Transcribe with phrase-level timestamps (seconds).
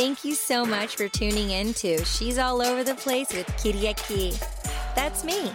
[0.00, 4.32] Thank you so much for tuning in to She's All Over the Place with Kiriaki.
[4.94, 5.52] That's me.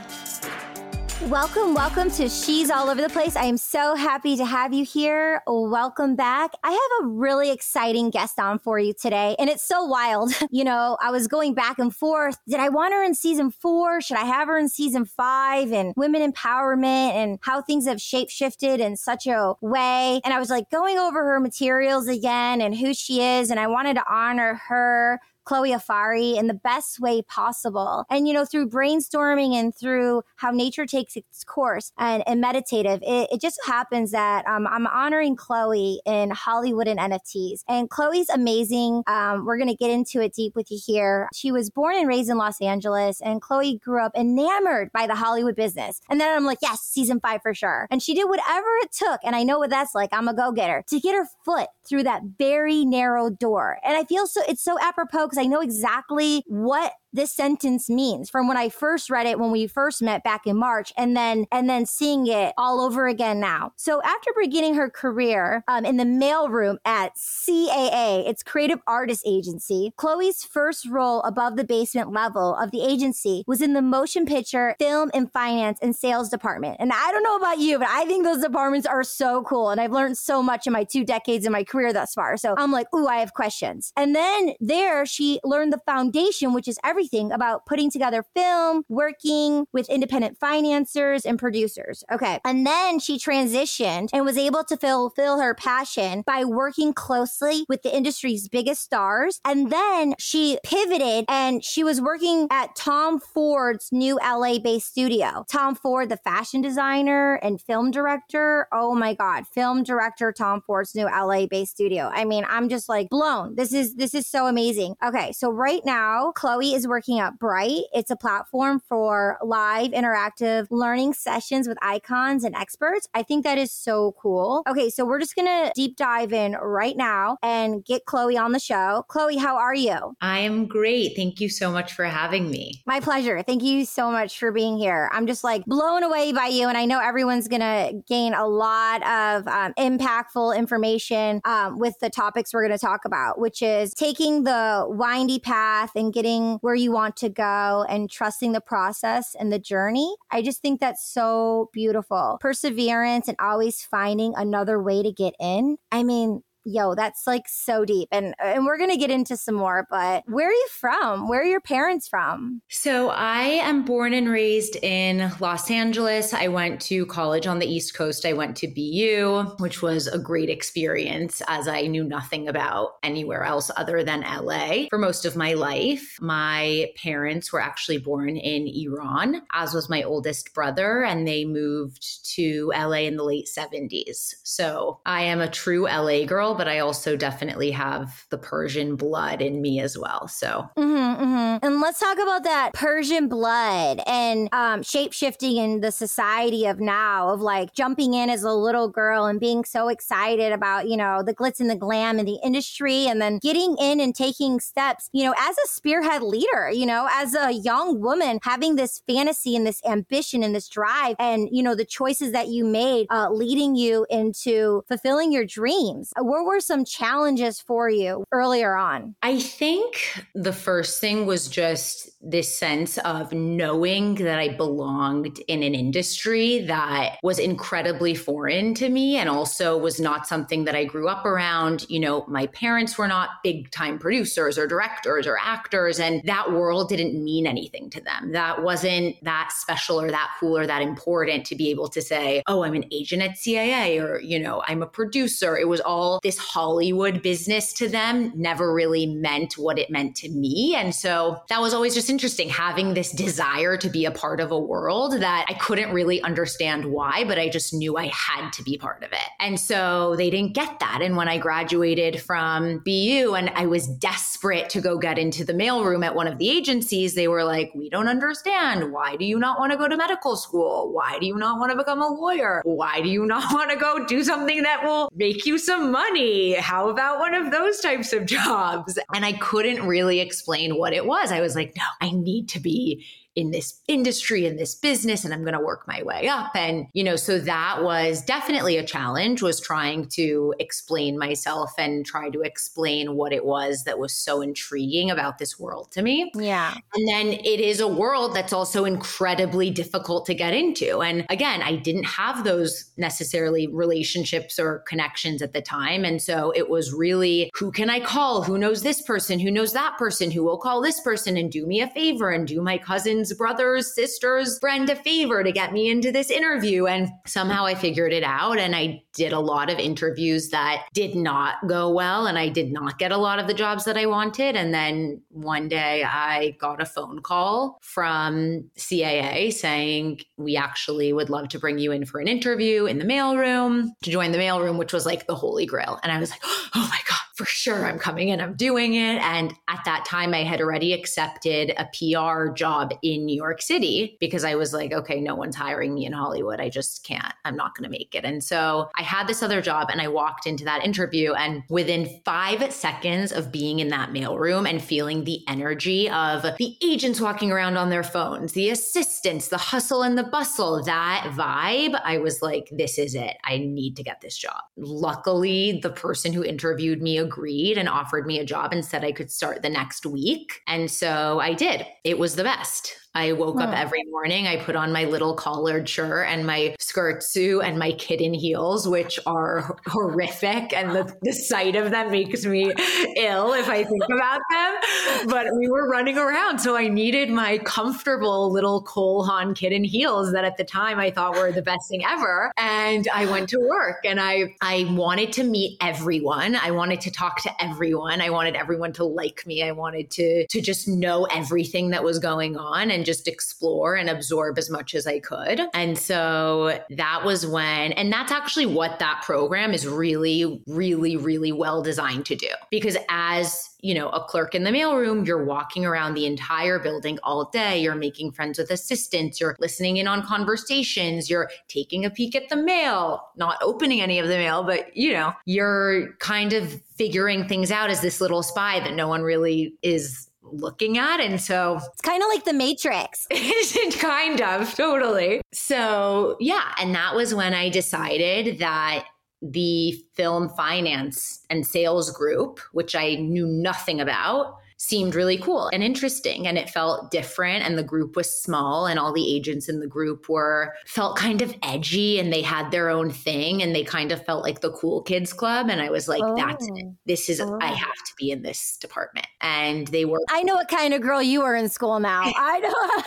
[1.22, 3.38] Welcome, welcome to She's All Over the Place.
[3.38, 5.42] I am so happy to have you here.
[5.48, 6.52] Welcome back.
[6.62, 10.34] I have a really exciting guest on for you today, and it's so wild.
[10.52, 12.38] you know, I was going back and forth.
[12.48, 14.02] Did I want her in season four?
[14.02, 15.72] Should I have her in season five?
[15.72, 20.20] And women empowerment and how things have shape shifted in such a way.
[20.26, 23.68] And I was like going over her materials again and who she is, and I
[23.68, 28.06] wanted to honor her Chloe Afari in the best way possible.
[28.10, 33.02] And, you know, through brainstorming and through how nature takes its course and, and meditative,
[33.02, 37.62] it, it, just happens that um, I'm honoring Chloe in Hollywood and NFTs.
[37.68, 39.04] And Chloe's amazing.
[39.06, 41.30] Um, we're going to get into it deep with you here.
[41.34, 45.14] She was born and raised in Los Angeles, and Chloe grew up enamored by the
[45.14, 46.02] Hollywood business.
[46.10, 47.88] And then I'm like, yes, season five for sure.
[47.92, 49.20] And she did whatever it took.
[49.24, 50.10] And I know what that's like.
[50.12, 53.78] I'm a go getter to get her foot through that very narrow door.
[53.84, 58.30] And I feel so, it's so apropos because I know exactly what this sentence means
[58.30, 61.46] from when I first read it when we first met back in March and then
[61.52, 63.72] and then seeing it all over again now.
[63.78, 69.94] So after beginning her career um, in the mailroom at CAA, its creative artist agency,
[69.98, 74.76] Chloe's first role above the basement level of the agency was in the motion picture,
[74.78, 76.78] film and finance and sales department.
[76.80, 79.80] And I don't know about you, but I think those departments are so cool and
[79.80, 82.36] I've learned so much in my two decades in my career thus far.
[82.38, 86.68] So I'm like, "Ooh, I have questions." And then there she learned the foundation, which
[86.68, 92.04] is everything everything about putting together film, working with independent financiers and producers.
[92.12, 92.40] Okay.
[92.44, 97.84] And then she transitioned and was able to fulfill her passion by working closely with
[97.84, 99.40] the industry's biggest stars.
[99.46, 105.46] And then she pivoted and she was working at Tom Ford's new LA based studio.
[105.50, 108.68] Tom Ford, the fashion designer and film director.
[108.72, 109.46] Oh my God.
[109.48, 112.10] Film director Tom Ford's new LA based studio.
[112.14, 113.56] I mean, I'm just like blown.
[113.56, 114.96] This is, this is so amazing.
[115.06, 115.32] Okay.
[115.34, 117.84] So right now, Chloe is working at Bright.
[117.94, 123.08] It's a platform for live interactive learning sessions with icons and experts.
[123.14, 124.64] I think that is so cool.
[124.68, 128.54] Okay, so we're just going to deep dive in right now and get Chloe on
[128.54, 129.04] the show.
[129.10, 130.16] Chloe, how are you?
[130.22, 131.16] I am great.
[131.16, 132.82] Thank you so much for having me.
[132.86, 133.42] My pleasure.
[133.44, 135.10] Thank you so much for being here.
[135.12, 136.68] I'm just like blown away by you.
[136.68, 142.00] And I know everyone's going to gain a lot of um, impactful information um, with
[142.00, 146.58] the topics we're going to talk about, which is taking the windy path and getting
[146.62, 150.16] where you you want to go and trusting the process and the journey.
[150.30, 152.38] I just think that's so beautiful.
[152.40, 155.78] Perseverance and always finding another way to get in.
[155.92, 158.10] I mean, yo, that's like so deep.
[158.12, 161.30] And and we're gonna get into some more, but where are you from?
[161.30, 162.62] Where are your parents from?
[162.70, 166.34] So I am born and raised in Los Angeles.
[166.34, 168.26] I went to college on the East Coast.
[168.26, 173.44] I went to BU, which was a great experience as I knew nothing about anywhere
[173.44, 176.18] else other than LA for most of my life.
[176.20, 182.26] My parents were actually born in Iran, as was my oldest brother, and they moved
[182.36, 184.36] to LA in the late 70s.
[184.44, 189.42] So I am a true LA girl but I also definitely have the Persian blood
[189.42, 190.28] in me as well.
[190.28, 191.66] So, mm-hmm, mm-hmm.
[191.66, 196.80] and let's talk about that Persian blood and um, shape shifting in the society of
[196.80, 200.98] now, of like jumping in as a little girl and being so excited about, you
[200.98, 204.60] know, the glitz and the glam in the industry, and then getting in and taking
[204.60, 209.02] steps, you know, as a spearhead leader, you know, as a young woman, having this
[209.08, 213.08] fantasy and this ambition and this drive, and, you know, the choices that you made
[213.10, 216.14] uh, leading you into fulfilling your dreams.
[216.18, 219.16] What were some challenges for you earlier on?
[219.22, 225.62] I think the first thing was just this sense of knowing that I belonged in
[225.62, 230.86] an industry that was incredibly foreign to me and also was not something that I
[230.86, 231.86] grew up around.
[231.88, 236.52] You know, my parents were not big time producers or directors or actors, and that
[236.52, 238.32] world didn't mean anything to them.
[238.32, 242.42] That wasn't that special or that cool or that important to be able to say,
[242.48, 245.58] oh, I'm an agent at CAA or, you know, I'm a producer.
[245.58, 250.30] It was all this Hollywood business to them never really meant what it meant to
[250.30, 250.76] me.
[250.76, 254.52] And so that was always just interesting having this desire to be a part of
[254.52, 258.64] a world that I couldn't really understand why, but I just knew I had to
[258.64, 259.30] be part of it.
[259.40, 261.02] And so they didn't get that.
[261.02, 265.54] And when I graduated from BU and I was desperate to go get into the
[265.54, 268.92] mailroom at one of the agencies, they were like, We don't understand.
[268.92, 270.92] Why do you not want to go to medical school?
[270.94, 272.62] Why do you not want to become a lawyer?
[272.66, 276.25] Why do you not want to go do something that will make you some money?
[276.60, 278.98] How about one of those types of jobs?
[279.14, 281.32] And I couldn't really explain what it was.
[281.32, 283.06] I was like, no, I need to be
[283.36, 286.56] in this industry, in this business, and I'm going to work my way up.
[286.56, 292.06] And, you know, so that was definitely a challenge was trying to explain myself and
[292.06, 296.32] try to explain what it was that was so intriguing about this world to me.
[296.34, 296.76] Yeah.
[296.94, 301.02] And then it is a world that's also incredibly difficult to get into.
[301.02, 306.05] And again, I didn't have those necessarily relationships or connections at the time.
[306.06, 308.44] And so it was really who can I call?
[308.44, 309.40] Who knows this person?
[309.40, 310.32] Who knows that person?
[310.32, 313.94] Who will call this person and do me a favor and do my cousin's brother's
[313.94, 316.86] sister's friend a favor to get me into this interview?
[316.86, 318.58] And somehow I figured it out.
[318.58, 322.28] And I did a lot of interviews that did not go well.
[322.28, 324.56] And I did not get a lot of the jobs that I wanted.
[324.56, 331.30] And then one day I got a phone call from CAA saying, We actually would
[331.30, 334.78] love to bring you in for an interview in the mailroom to join the mailroom,
[334.78, 335.95] which was like the holy grail.
[336.04, 336.42] And I was like,
[336.76, 339.22] Oh my God for sure I'm coming in, I'm doing it.
[339.22, 344.16] And at that time, I had already accepted a PR job in New York City
[344.22, 346.62] because I was like, okay, no one's hiring me in Hollywood.
[346.62, 348.24] I just can't, I'm not going to make it.
[348.24, 351.34] And so I had this other job and I walked into that interview.
[351.34, 356.78] And within five seconds of being in that mailroom and feeling the energy of the
[356.82, 362.00] agents walking around on their phones, the assistants, the hustle and the bustle, that vibe,
[362.06, 363.36] I was like, this is it.
[363.44, 364.62] I need to get this job.
[364.78, 369.12] Luckily, the person who interviewed me agreed and offered me a job and said I
[369.12, 370.62] could start the next week.
[370.68, 371.86] And so I did.
[372.04, 372.96] It was the best.
[373.16, 374.46] I woke up every morning.
[374.46, 378.90] I put on my little collared shirt and my skirt suit and my kitten heels,
[378.90, 380.74] which are horrific.
[380.74, 382.74] And the, the sight of them makes me
[383.16, 385.30] ill if I think about them.
[385.30, 386.60] But we were running around.
[386.60, 391.10] So I needed my comfortable little Cole Haan kitten heels that at the time I
[391.10, 392.52] thought were the best thing ever.
[392.58, 396.58] And I went to work and I, I wanted to meet everyone.
[396.58, 398.20] I wanted to talk to everyone.
[398.20, 399.64] I wanted everyone to like me.
[399.64, 402.92] I wanted to, to just know everything that was going on.
[402.92, 405.62] And just explore and absorb as much as I could.
[405.74, 411.52] And so that was when, and that's actually what that program is really, really, really
[411.52, 412.50] well designed to do.
[412.70, 417.20] Because as you know, a clerk in the mailroom, you're walking around the entire building
[417.22, 417.80] all day.
[417.80, 419.40] You're making friends with assistants.
[419.40, 421.30] You're listening in on conversations.
[421.30, 425.14] You're taking a peek at the mail, not opening any of the mail, but, you
[425.14, 429.76] know, you're kind of figuring things out as this little spy that no one really
[429.84, 431.20] is looking at.
[431.20, 433.28] And so it's kind of like the Matrix.
[434.00, 435.42] Kind of, totally.
[435.54, 436.74] So, yeah.
[436.80, 439.06] And that was when I decided that
[439.42, 445.82] the film finance and sales group, which I knew nothing about, seemed really cool and
[445.84, 449.80] interesting and it felt different and the group was small and all the agents in
[449.80, 453.84] the group were felt kind of edgy and they had their own thing and they
[453.84, 456.36] kind of felt like the cool kids club and I was like oh.
[456.36, 456.84] that's it.
[456.86, 456.96] Oh.
[457.06, 457.58] This is oh.
[457.62, 461.02] I have to be in this department and they were I know what kind of
[461.02, 462.24] girl you were in school now.
[462.36, 463.04] I know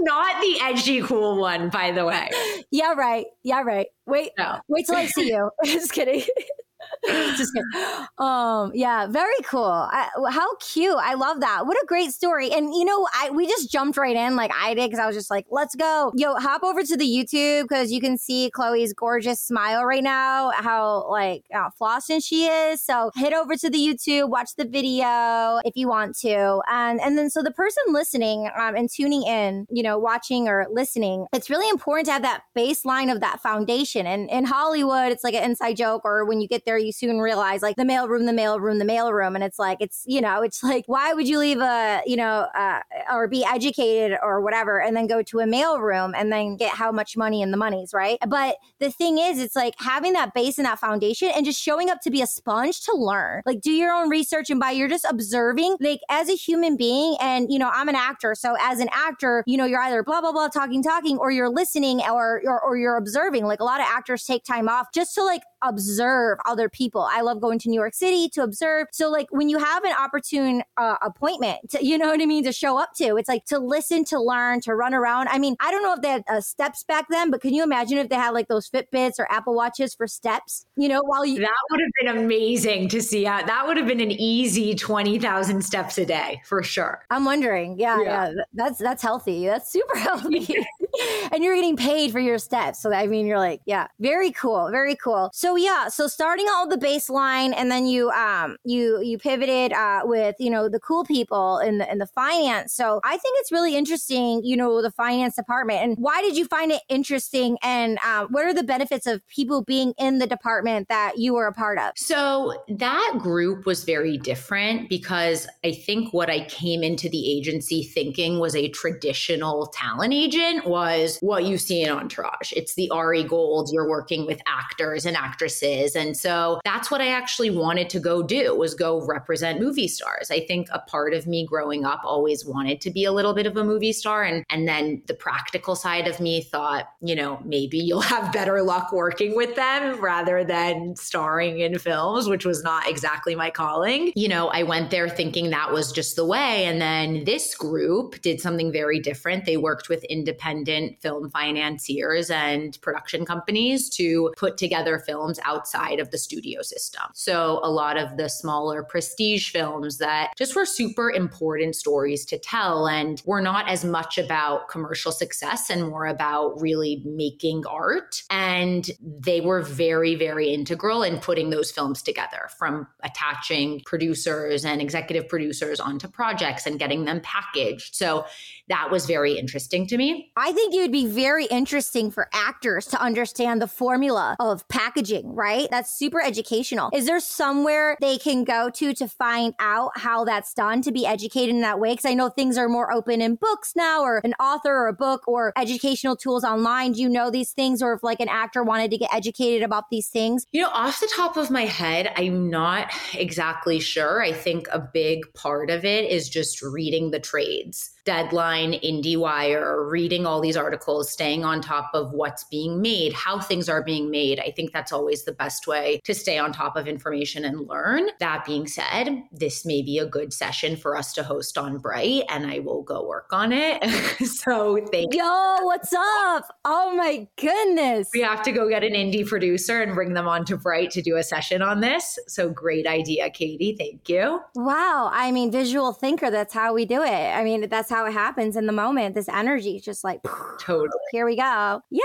[0.00, 2.30] Not the edgy cool one, by the way.
[2.70, 3.26] Yeah, right.
[3.42, 3.88] Yeah, right.
[4.06, 4.58] Wait, no.
[4.68, 5.50] wait till I see you.
[5.64, 6.22] Just kidding.
[7.36, 7.52] Just.
[8.18, 9.64] Um, yeah, very cool.
[9.64, 10.96] I, how cute.
[10.96, 11.66] I love that.
[11.66, 12.50] What a great story.
[12.50, 15.16] And you know, I we just jumped right in like I did because I was
[15.16, 16.12] just like, let's go.
[16.16, 20.50] Yo, hop over to the YouTube because you can see Chloe's gorgeous smile right now,
[20.50, 22.82] how like uh, flossing she is.
[22.82, 26.60] So head over to the YouTube, watch the video if you want to.
[26.70, 30.66] And and then so the person listening um, and tuning in, you know, watching or
[30.70, 34.06] listening, it's really important to have that baseline of that foundation.
[34.06, 37.18] And in Hollywood, it's like an inside joke, or when you get there, you soon
[37.18, 39.34] realize like the mail room, the mail room, the mail room.
[39.34, 42.46] And it's like, it's, you know, it's like, why would you leave a, you know,
[42.54, 42.80] uh,
[43.12, 46.74] or be educated or whatever and then go to a mail room and then get
[46.74, 48.18] how much money in the monies, right?
[48.26, 51.90] But the thing is, it's like having that base and that foundation and just showing
[51.90, 53.42] up to be a sponge to learn.
[53.46, 57.16] Like do your own research and by you're just observing, like as a human being,
[57.20, 58.34] and you know, I'm an actor.
[58.34, 61.50] So as an actor, you know, you're either blah, blah, blah, talking, talking, or you're
[61.50, 63.44] listening or, or, or you're observing.
[63.44, 67.08] Like a lot of actors take time off just to like observe other people.
[67.10, 68.88] I love going to New York City to observe.
[68.92, 72.44] So like when you have an opportune uh, appointment, to, you know what I mean,
[72.44, 75.28] to show up to, it's like to listen, to learn, to run around.
[75.28, 77.62] I mean, I don't know if they had uh, steps back then, but can you
[77.62, 80.66] imagine if they had like those Fitbits or Apple Watches for steps?
[80.76, 83.24] You know, while you that would have been amazing to see.
[83.24, 87.04] How, that would have been an easy twenty thousand steps a day for sure.
[87.10, 87.78] I'm wondering.
[87.78, 89.46] Yeah, yeah, yeah, that's that's healthy.
[89.46, 90.54] That's super healthy.
[91.32, 92.80] and you're getting paid for your steps.
[92.80, 95.30] So I mean, you're like, yeah, very cool, very cool.
[95.32, 100.02] So yeah, so starting all the baseline, and then you um you you pivoted uh,
[100.04, 102.72] with you know the cool people in the in the finance.
[102.72, 105.80] So I think it's really interesting, you know, the finance department.
[105.80, 107.58] And why did you find it interesting?
[107.62, 111.46] And uh, what are the benefits of people being in the department that you were
[111.46, 111.92] a part of?
[111.96, 117.82] So that group was very different because I think what I came into the agency
[117.82, 122.52] thinking was a traditional talent agent was what you see in Entourage.
[122.54, 123.70] It's the Ari Gold.
[123.72, 125.96] You're working with actors and actresses.
[125.96, 130.30] And so that's what I actually wanted to go do was go represent movie stars.
[130.30, 133.46] I think a part of me growing up always wanted to be a little bit
[133.46, 134.22] of a movie star.
[134.22, 138.62] And, and then the practical side of me thought, you know, maybe you'll have better
[138.62, 144.12] luck working with them rather than starring in films, which was not exactly my calling.
[144.14, 146.66] You know, I went there thinking that was just the way.
[146.66, 149.44] And then this group did something very different.
[149.44, 150.67] They worked with independent
[151.00, 157.02] film financiers and production companies to put together films outside of the studio system.
[157.14, 162.38] So a lot of the smaller prestige films that just were super important stories to
[162.38, 168.22] tell and were not as much about commercial success and more about really making art.
[168.30, 174.80] And they were very, very integral in putting those films together from attaching producers and
[174.80, 177.94] executive producers onto projects and getting them packaged.
[177.94, 178.26] So
[178.68, 180.32] that was very interesting to me.
[180.36, 185.34] I think it would be very interesting for actors to understand the formula of packaging,
[185.34, 185.68] right?
[185.70, 186.90] That's super educational.
[186.92, 191.06] Is there somewhere they can go to to find out how that's done to be
[191.06, 191.92] educated in that way?
[191.92, 194.92] Because I know things are more open in books now, or an author or a
[194.92, 196.92] book or educational tools online.
[196.92, 197.82] Do you know these things?
[197.82, 200.46] Or if like an actor wanted to get educated about these things?
[200.52, 204.22] You know, off the top of my head, I'm not exactly sure.
[204.22, 207.90] I think a big part of it is just reading the trades.
[208.08, 213.68] Deadline, IndieWire, reading all these articles, staying on top of what's being made, how things
[213.68, 214.40] are being made.
[214.40, 218.08] I think that's always the best way to stay on top of information and learn.
[218.18, 222.22] That being said, this may be a good session for us to host on Bright,
[222.30, 223.84] and I will go work on it.
[224.26, 225.22] so thank you.
[225.22, 226.46] Yo, what's up?
[226.64, 228.08] Oh my goodness.
[228.14, 231.02] We have to go get an indie producer and bring them on to Bright to
[231.02, 232.18] do a session on this.
[232.26, 233.76] So great idea, Katie.
[233.78, 234.40] Thank you.
[234.54, 235.10] Wow.
[235.12, 237.36] I mean, visual thinker, that's how we do it.
[237.36, 239.16] I mean, that's how how it happens in the moment.
[239.16, 240.20] This energy is just like
[240.60, 240.88] totally.
[241.10, 241.80] Here we go.
[241.90, 242.00] Yay!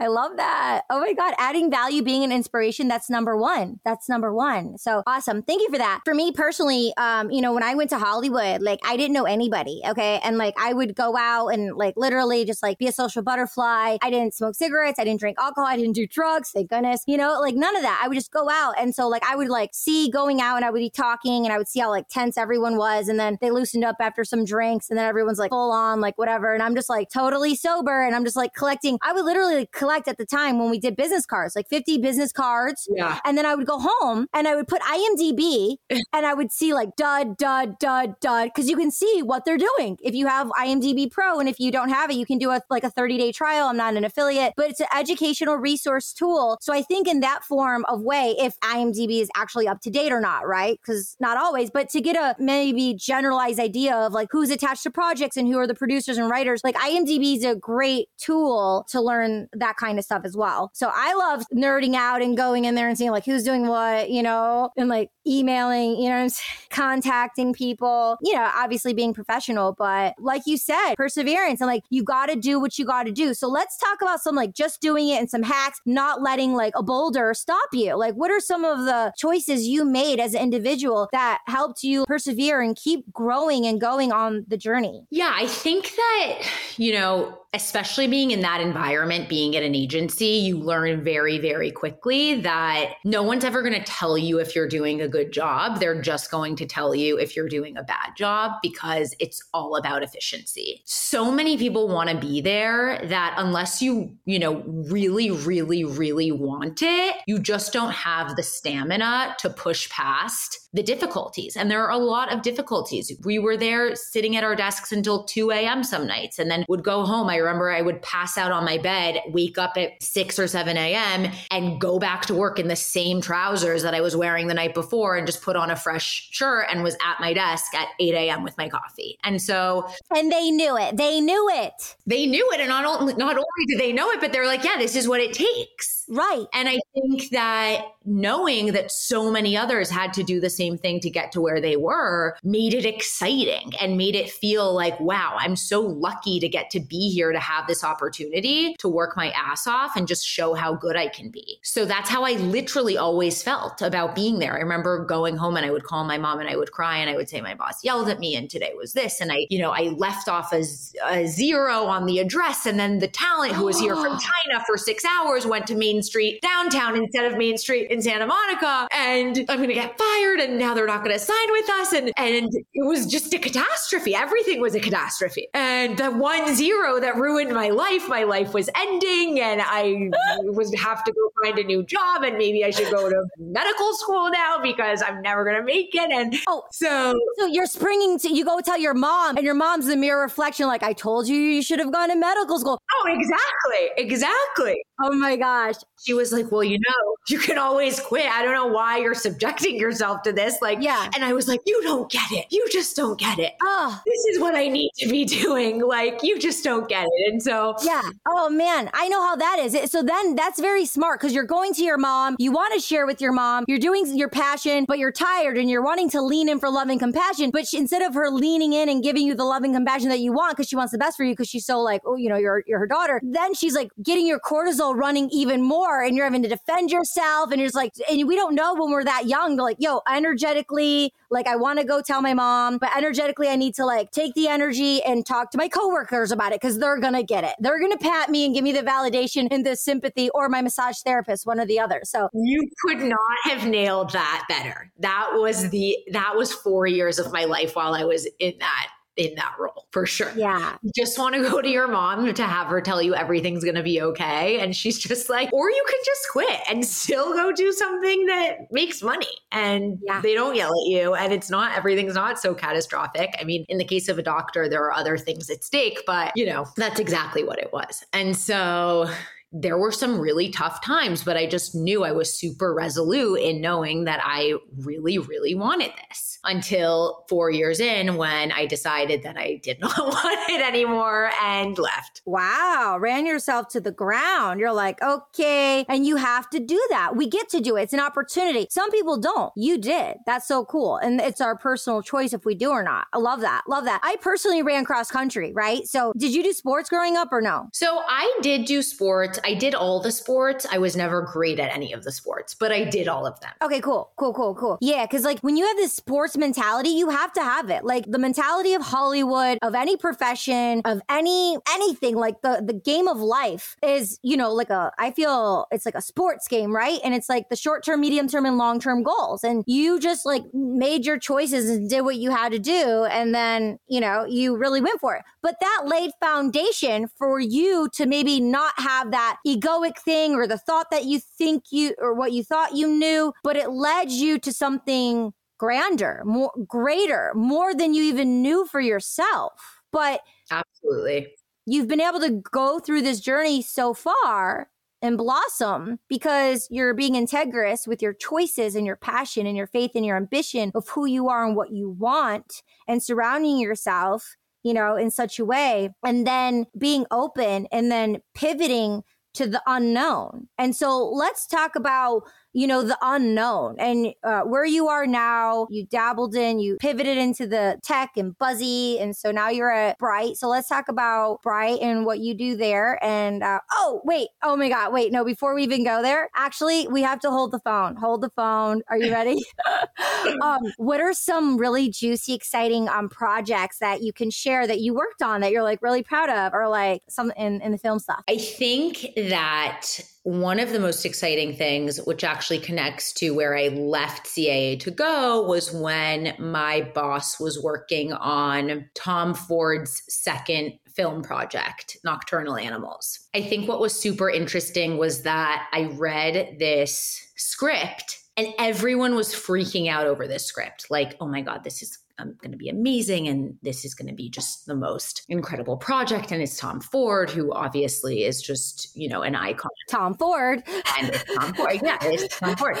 [0.00, 0.82] I love that.
[0.88, 2.88] Oh my god, adding value, being an inspiration.
[2.88, 3.78] That's number one.
[3.84, 4.78] That's number one.
[4.78, 5.42] So awesome.
[5.42, 6.00] Thank you for that.
[6.06, 9.24] For me personally, um, you know, when I went to Hollywood, like I didn't know
[9.24, 9.82] anybody.
[9.86, 13.22] Okay, and like I would go out and like literally just like be a social
[13.22, 13.98] butterfly.
[14.00, 14.98] I didn't smoke cigarettes.
[14.98, 15.66] I didn't drink alcohol.
[15.68, 16.52] I didn't do drugs.
[16.52, 17.02] Thank goodness.
[17.06, 18.00] You know, like none of that.
[18.02, 20.64] I would just go out, and so like I would like see going out, and
[20.64, 23.36] I would be talking, and I would see how like tense everyone was, and then
[23.42, 26.54] they loosened up after some drinks, and then everyone everyone's like full on, like whatever.
[26.54, 28.02] And I'm just like totally sober.
[28.04, 28.98] And I'm just like collecting.
[29.02, 32.32] I would literally collect at the time when we did business cards, like 50 business
[32.32, 32.88] cards.
[32.94, 33.18] Yeah.
[33.24, 36.72] And then I would go home and I would put IMDb and I would see
[36.72, 38.50] like dud, dud, dud, dud.
[38.54, 39.98] Cause you can see what they're doing.
[40.02, 42.60] If you have IMDb Pro and if you don't have it, you can do a,
[42.70, 43.68] like a 30 day trial.
[43.68, 46.58] I'm not an affiliate, but it's an educational resource tool.
[46.60, 50.12] So I think in that form of way, if IMDb is actually up to date
[50.12, 50.78] or not, right?
[50.84, 54.90] Cause not always, but to get a maybe generalized idea of like who's attached to
[54.98, 56.60] projects and who are the producers and writers.
[56.64, 60.72] Like IMDb is a great tool to learn that kind of stuff as well.
[60.74, 64.10] So I love nerding out and going in there and seeing like who's doing what,
[64.10, 66.26] you know, and like emailing, you know,
[66.70, 72.02] contacting people, you know, obviously being professional, but like you said, perseverance and like you
[72.02, 73.34] got to do what you got to do.
[73.34, 76.72] So let's talk about some like just doing it and some hacks, not letting like
[76.74, 77.96] a boulder stop you.
[77.96, 82.04] Like, what are some of the choices you made as an individual that helped you
[82.06, 84.87] persevere and keep growing and going on the journey?
[85.10, 86.42] Yeah, I think that,
[86.76, 91.70] you know, especially being in that environment, being at an agency, you learn very, very
[91.70, 95.80] quickly that no one's ever going to tell you if you're doing a good job.
[95.80, 99.76] They're just going to tell you if you're doing a bad job because it's all
[99.76, 100.82] about efficiency.
[100.84, 106.30] So many people want to be there that unless you, you know, really, really, really
[106.30, 111.56] want it, you just don't have the stamina to push past the difficulties.
[111.56, 113.10] And there are a lot of difficulties.
[113.24, 115.82] We were there sitting at our desks until 2 a.m.
[115.82, 117.28] some nights and then would go home.
[117.28, 120.76] I remember I would pass out on my bed, wake up at 6 or 7
[120.76, 124.54] a.m., and go back to work in the same trousers that I was wearing the
[124.54, 127.88] night before and just put on a fresh shirt and was at my desk at
[128.00, 128.42] 8 a.m.
[128.42, 129.18] with my coffee.
[129.24, 129.88] And so.
[130.14, 130.96] And they knew it.
[130.96, 131.96] They knew it.
[132.06, 132.60] They knew it.
[132.60, 135.08] And not only, not only did they know it, but they're like, yeah, this is
[135.08, 136.46] what it takes Right.
[136.52, 141.00] And I think that knowing that so many others had to do the same thing
[141.00, 145.36] to get to where they were made it exciting and made it feel like, wow,
[145.38, 149.30] I'm so lucky to get to be here to have this opportunity to work my
[149.30, 151.58] ass off and just show how good I can be.
[151.62, 154.56] So that's how I literally always felt about being there.
[154.56, 157.10] I remember going home and I would call my mom and I would cry and
[157.10, 159.20] I would say, my boss yelled at me and today was this.
[159.20, 160.64] And I, you know, I left off a,
[161.04, 164.78] a zero on the address and then the talent who was here from China for
[164.78, 168.86] six hours went to Main Street downtown instead of Main Street in Santa Monica.
[168.92, 170.38] And I'm going to get fired.
[170.38, 171.92] And now they're not going to sign with us.
[171.92, 174.14] And, and it was just a catastrophe.
[174.14, 175.48] Everything was a catastrophe.
[175.54, 180.08] And the one zero that ruined my life, my life was ending and I
[180.44, 183.92] was have to go find a new job and maybe I should go to medical
[183.94, 186.12] school now because I'm never going to make it.
[186.12, 189.86] And oh, so, so you're springing to, you go tell your mom and your mom's
[189.86, 190.68] the mirror reflection.
[190.68, 192.78] Like I told you, you should have gone to medical school.
[192.92, 194.04] Oh, exactly.
[194.04, 194.80] Exactly.
[195.02, 195.76] Oh my gosh.
[196.04, 198.26] She was like, Well, you know, you can always quit.
[198.26, 200.56] I don't know why you're subjecting yourself to this.
[200.62, 201.10] Like, yeah.
[201.14, 202.46] And I was like, You don't get it.
[202.50, 203.54] You just don't get it.
[203.62, 205.82] Oh, this is what I need to be doing.
[205.82, 207.32] Like, you just don't get it.
[207.32, 208.02] And so, yeah.
[208.28, 209.90] Oh man, I know how that is.
[209.90, 212.36] So then that's very smart because you're going to your mom.
[212.38, 213.64] You want to share with your mom.
[213.66, 216.88] You're doing your passion, but you're tired and you're wanting to lean in for love
[216.88, 217.50] and compassion.
[217.50, 220.20] But she, instead of her leaning in and giving you the love and compassion that
[220.20, 222.28] you want because she wants the best for you because she's so like, oh, you
[222.28, 226.16] know, you're, you're her daughter, then she's like getting your cortisol running even more and
[226.16, 227.50] you're having to defend yourself.
[227.50, 231.12] And you're just like, and we don't know when we're that young like, yo, energetically,
[231.30, 234.34] like I want to go tell my mom, but energetically, I need to like take
[234.34, 237.54] the energy and talk to my coworkers about it because they're to get it.
[237.60, 240.98] They're to pat me and give me the validation and the sympathy or my massage
[241.04, 242.00] therapist, one or the other.
[242.04, 244.90] So you could not have nailed that better.
[244.98, 248.88] That was the, that was four years of my life while I was in that
[249.18, 250.32] in that role for sure.
[250.36, 250.76] Yeah.
[250.82, 253.74] You just want to go to your mom to have her tell you everything's going
[253.74, 254.60] to be okay.
[254.60, 258.70] And she's just like, or you can just quit and still go do something that
[258.70, 260.20] makes money and yeah.
[260.20, 261.14] they don't yell at you.
[261.14, 263.34] And it's not, everything's not so catastrophic.
[263.40, 266.32] I mean, in the case of a doctor, there are other things at stake, but
[266.36, 268.04] you know, that's exactly what it was.
[268.12, 269.10] And so,
[269.52, 273.60] there were some really tough times, but I just knew I was super resolute in
[273.60, 279.36] knowing that I really, really wanted this until four years in when I decided that
[279.38, 282.22] I did not want it anymore and left.
[282.26, 282.98] Wow.
[283.00, 284.60] Ran yourself to the ground.
[284.60, 285.84] You're like, okay.
[285.88, 287.16] And you have to do that.
[287.16, 287.82] We get to do it.
[287.84, 288.66] It's an opportunity.
[288.70, 289.52] Some people don't.
[289.56, 290.18] You did.
[290.26, 290.96] That's so cool.
[290.98, 293.06] And it's our personal choice if we do or not.
[293.12, 293.62] I love that.
[293.66, 294.00] Love that.
[294.02, 295.86] I personally ran cross country, right?
[295.86, 297.68] So did you do sports growing up or no?
[297.72, 300.66] So I did do sports I did all the sports.
[300.70, 303.52] I was never great at any of the sports, but I did all of them.
[303.62, 304.78] Okay, cool, cool, cool, cool.
[304.80, 307.84] Yeah, because like when you have this sports mentality, you have to have it.
[307.84, 312.16] Like the mentality of Hollywood, of any profession, of any anything.
[312.16, 314.92] Like the the game of life is, you know, like a.
[314.98, 317.00] I feel it's like a sports game, right?
[317.04, 319.44] And it's like the short term, medium term, and long term goals.
[319.44, 323.34] And you just like made your choices and did what you had to do, and
[323.34, 325.24] then you know you really went for it.
[325.42, 330.58] But that laid foundation for you to maybe not have that egoic thing or the
[330.58, 334.38] thought that you think you or what you thought you knew, but it led you
[334.40, 339.80] to something grander, more greater, more than you even knew for yourself.
[339.92, 341.28] But absolutely,
[341.66, 344.68] you've been able to go through this journey so far
[345.00, 349.92] and blossom because you're being integrous with your choices and your passion and your faith
[349.94, 354.74] and your ambition of who you are and what you want and surrounding yourself you
[354.74, 359.02] know in such a way and then being open and then pivoting
[359.38, 360.48] to the unknown.
[360.58, 362.24] And so let's talk about
[362.58, 365.68] you know, the unknown and uh, where you are now.
[365.70, 368.98] You dabbled in, you pivoted into the tech and buzzy.
[368.98, 370.36] And so now you're at Bright.
[370.36, 372.98] So let's talk about Bright and what you do there.
[373.02, 374.28] And uh, oh, wait.
[374.42, 374.92] Oh my God.
[374.92, 375.12] Wait.
[375.12, 377.94] No, before we even go there, actually, we have to hold the phone.
[377.94, 378.82] Hold the phone.
[378.88, 379.40] Are you ready?
[380.42, 384.94] um, what are some really juicy, exciting um, projects that you can share that you
[384.94, 388.00] worked on that you're like really proud of or like some in, in the film
[388.00, 388.24] stuff?
[388.28, 393.68] I think that one of the most exciting things, which actually connects to where I
[393.68, 401.22] left CAA to go, was when my boss was working on Tom Ford's second film
[401.22, 403.20] project, Nocturnal Animals.
[403.34, 409.28] I think what was super interesting was that I read this script and everyone was
[409.32, 410.90] freaking out over this script.
[410.90, 413.28] Like, oh my God, this is um, going to be amazing.
[413.28, 416.32] And this is going to be just the most incredible project.
[416.32, 419.70] And it's Tom Ford, who obviously is just, you know, an icon.
[419.88, 420.62] Tom Ford.
[420.98, 421.80] And it's Tom Ford.
[421.82, 422.76] Yeah, it's Tom Ford.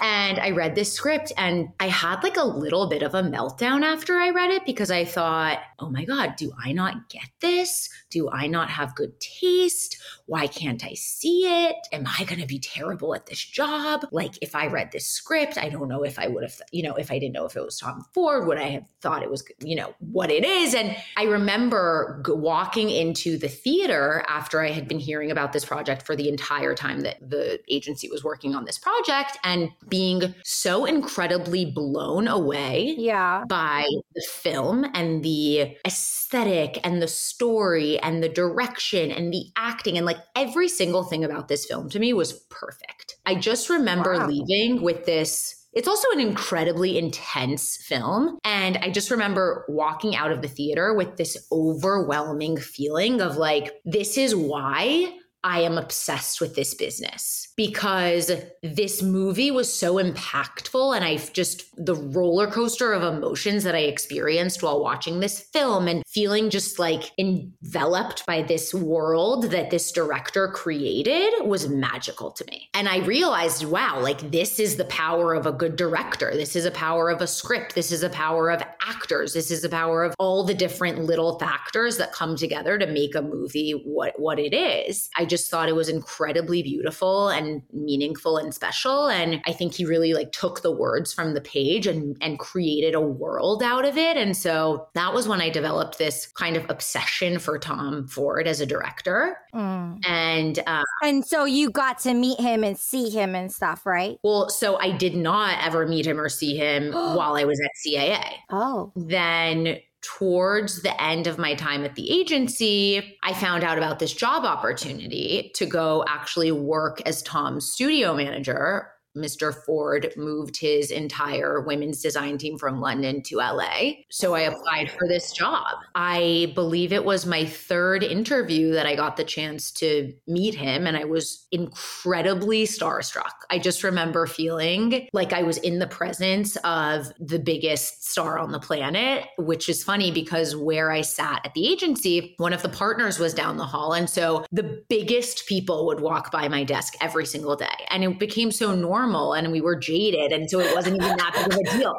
[0.00, 3.82] And I read this script and I had like a little bit of a meltdown
[3.82, 7.88] after I read it because I thought, oh my God, do I not get this?
[8.10, 9.98] Do I not have good taste?
[10.26, 11.76] Why can't I see it?
[11.92, 14.06] Am I going to be terrible at this job?
[14.10, 16.94] Like, if I read this script, I don't know if I would have, you know,
[16.94, 19.44] if I didn't know if it was Tom Ford, would I have thought it was,
[19.60, 20.74] you know, what it is?
[20.74, 26.02] And I remember walking into the theater after I had been hearing about this project
[26.02, 30.84] for the entire time that the agency was working on this project and being so
[30.84, 33.44] incredibly blown away yeah.
[33.48, 39.96] by the film and the aesthetic and the story and the direction and the acting
[39.96, 43.16] and like every single thing about this film to me was perfect.
[43.26, 44.26] I just remember wow.
[44.26, 48.38] leaving with this it's also an incredibly intense film.
[48.42, 53.74] And I just remember walking out of the theater with this overwhelming feeling of like,
[53.84, 55.12] this is why
[55.44, 58.30] I am obsessed with this business because
[58.62, 60.96] this movie was so impactful.
[60.96, 65.86] And I've just, the roller coaster of emotions that I experienced while watching this film
[65.86, 72.44] and feeling just like enveloped by this world that this director created was magical to
[72.50, 72.68] me.
[72.74, 76.32] And I realized, wow, like this is the power of a good director.
[76.32, 77.74] This is a power of a script.
[77.74, 79.34] This is a power of actors.
[79.34, 83.14] This is a power of all the different little factors that come together to make
[83.14, 85.08] a movie what, what it is.
[85.16, 89.08] I just thought it was incredibly beautiful and meaningful and special.
[89.08, 92.94] And I think he really like took the words from the page and, and created
[92.94, 94.16] a world out of it.
[94.16, 98.60] And so that was when I developed this kind of obsession for Tom Ford as
[98.60, 99.36] a director.
[99.54, 100.04] Mm.
[100.06, 104.18] And uh, and so you got to meet him and see him and stuff, right?
[104.22, 107.70] Well, so I did not ever meet him or see him while I was at
[107.86, 108.32] CAA.
[108.50, 108.92] Oh.
[108.96, 114.12] Then towards the end of my time at the agency, I found out about this
[114.12, 119.54] job opportunity to go actually work as Tom's studio manager Mr.
[119.64, 123.92] Ford moved his entire women's design team from London to LA.
[124.10, 124.52] So I oh.
[124.52, 125.66] applied for this job.
[125.94, 130.86] I believe it was my third interview that I got the chance to meet him,
[130.86, 133.32] and I was incredibly starstruck.
[133.50, 138.52] I just remember feeling like I was in the presence of the biggest star on
[138.52, 142.68] the planet, which is funny because where I sat at the agency, one of the
[142.68, 143.92] partners was down the hall.
[143.92, 147.66] And so the biggest people would walk by my desk every single day.
[147.88, 150.32] And it became so normal normal and we were jaded.
[150.32, 151.94] And so it wasn't even that big of a deal.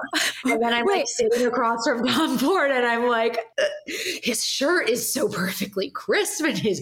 [0.45, 3.63] And then I'm like sitting across from Tom Ford and I'm like, uh,
[4.23, 6.79] his shirt is so perfectly crisp and his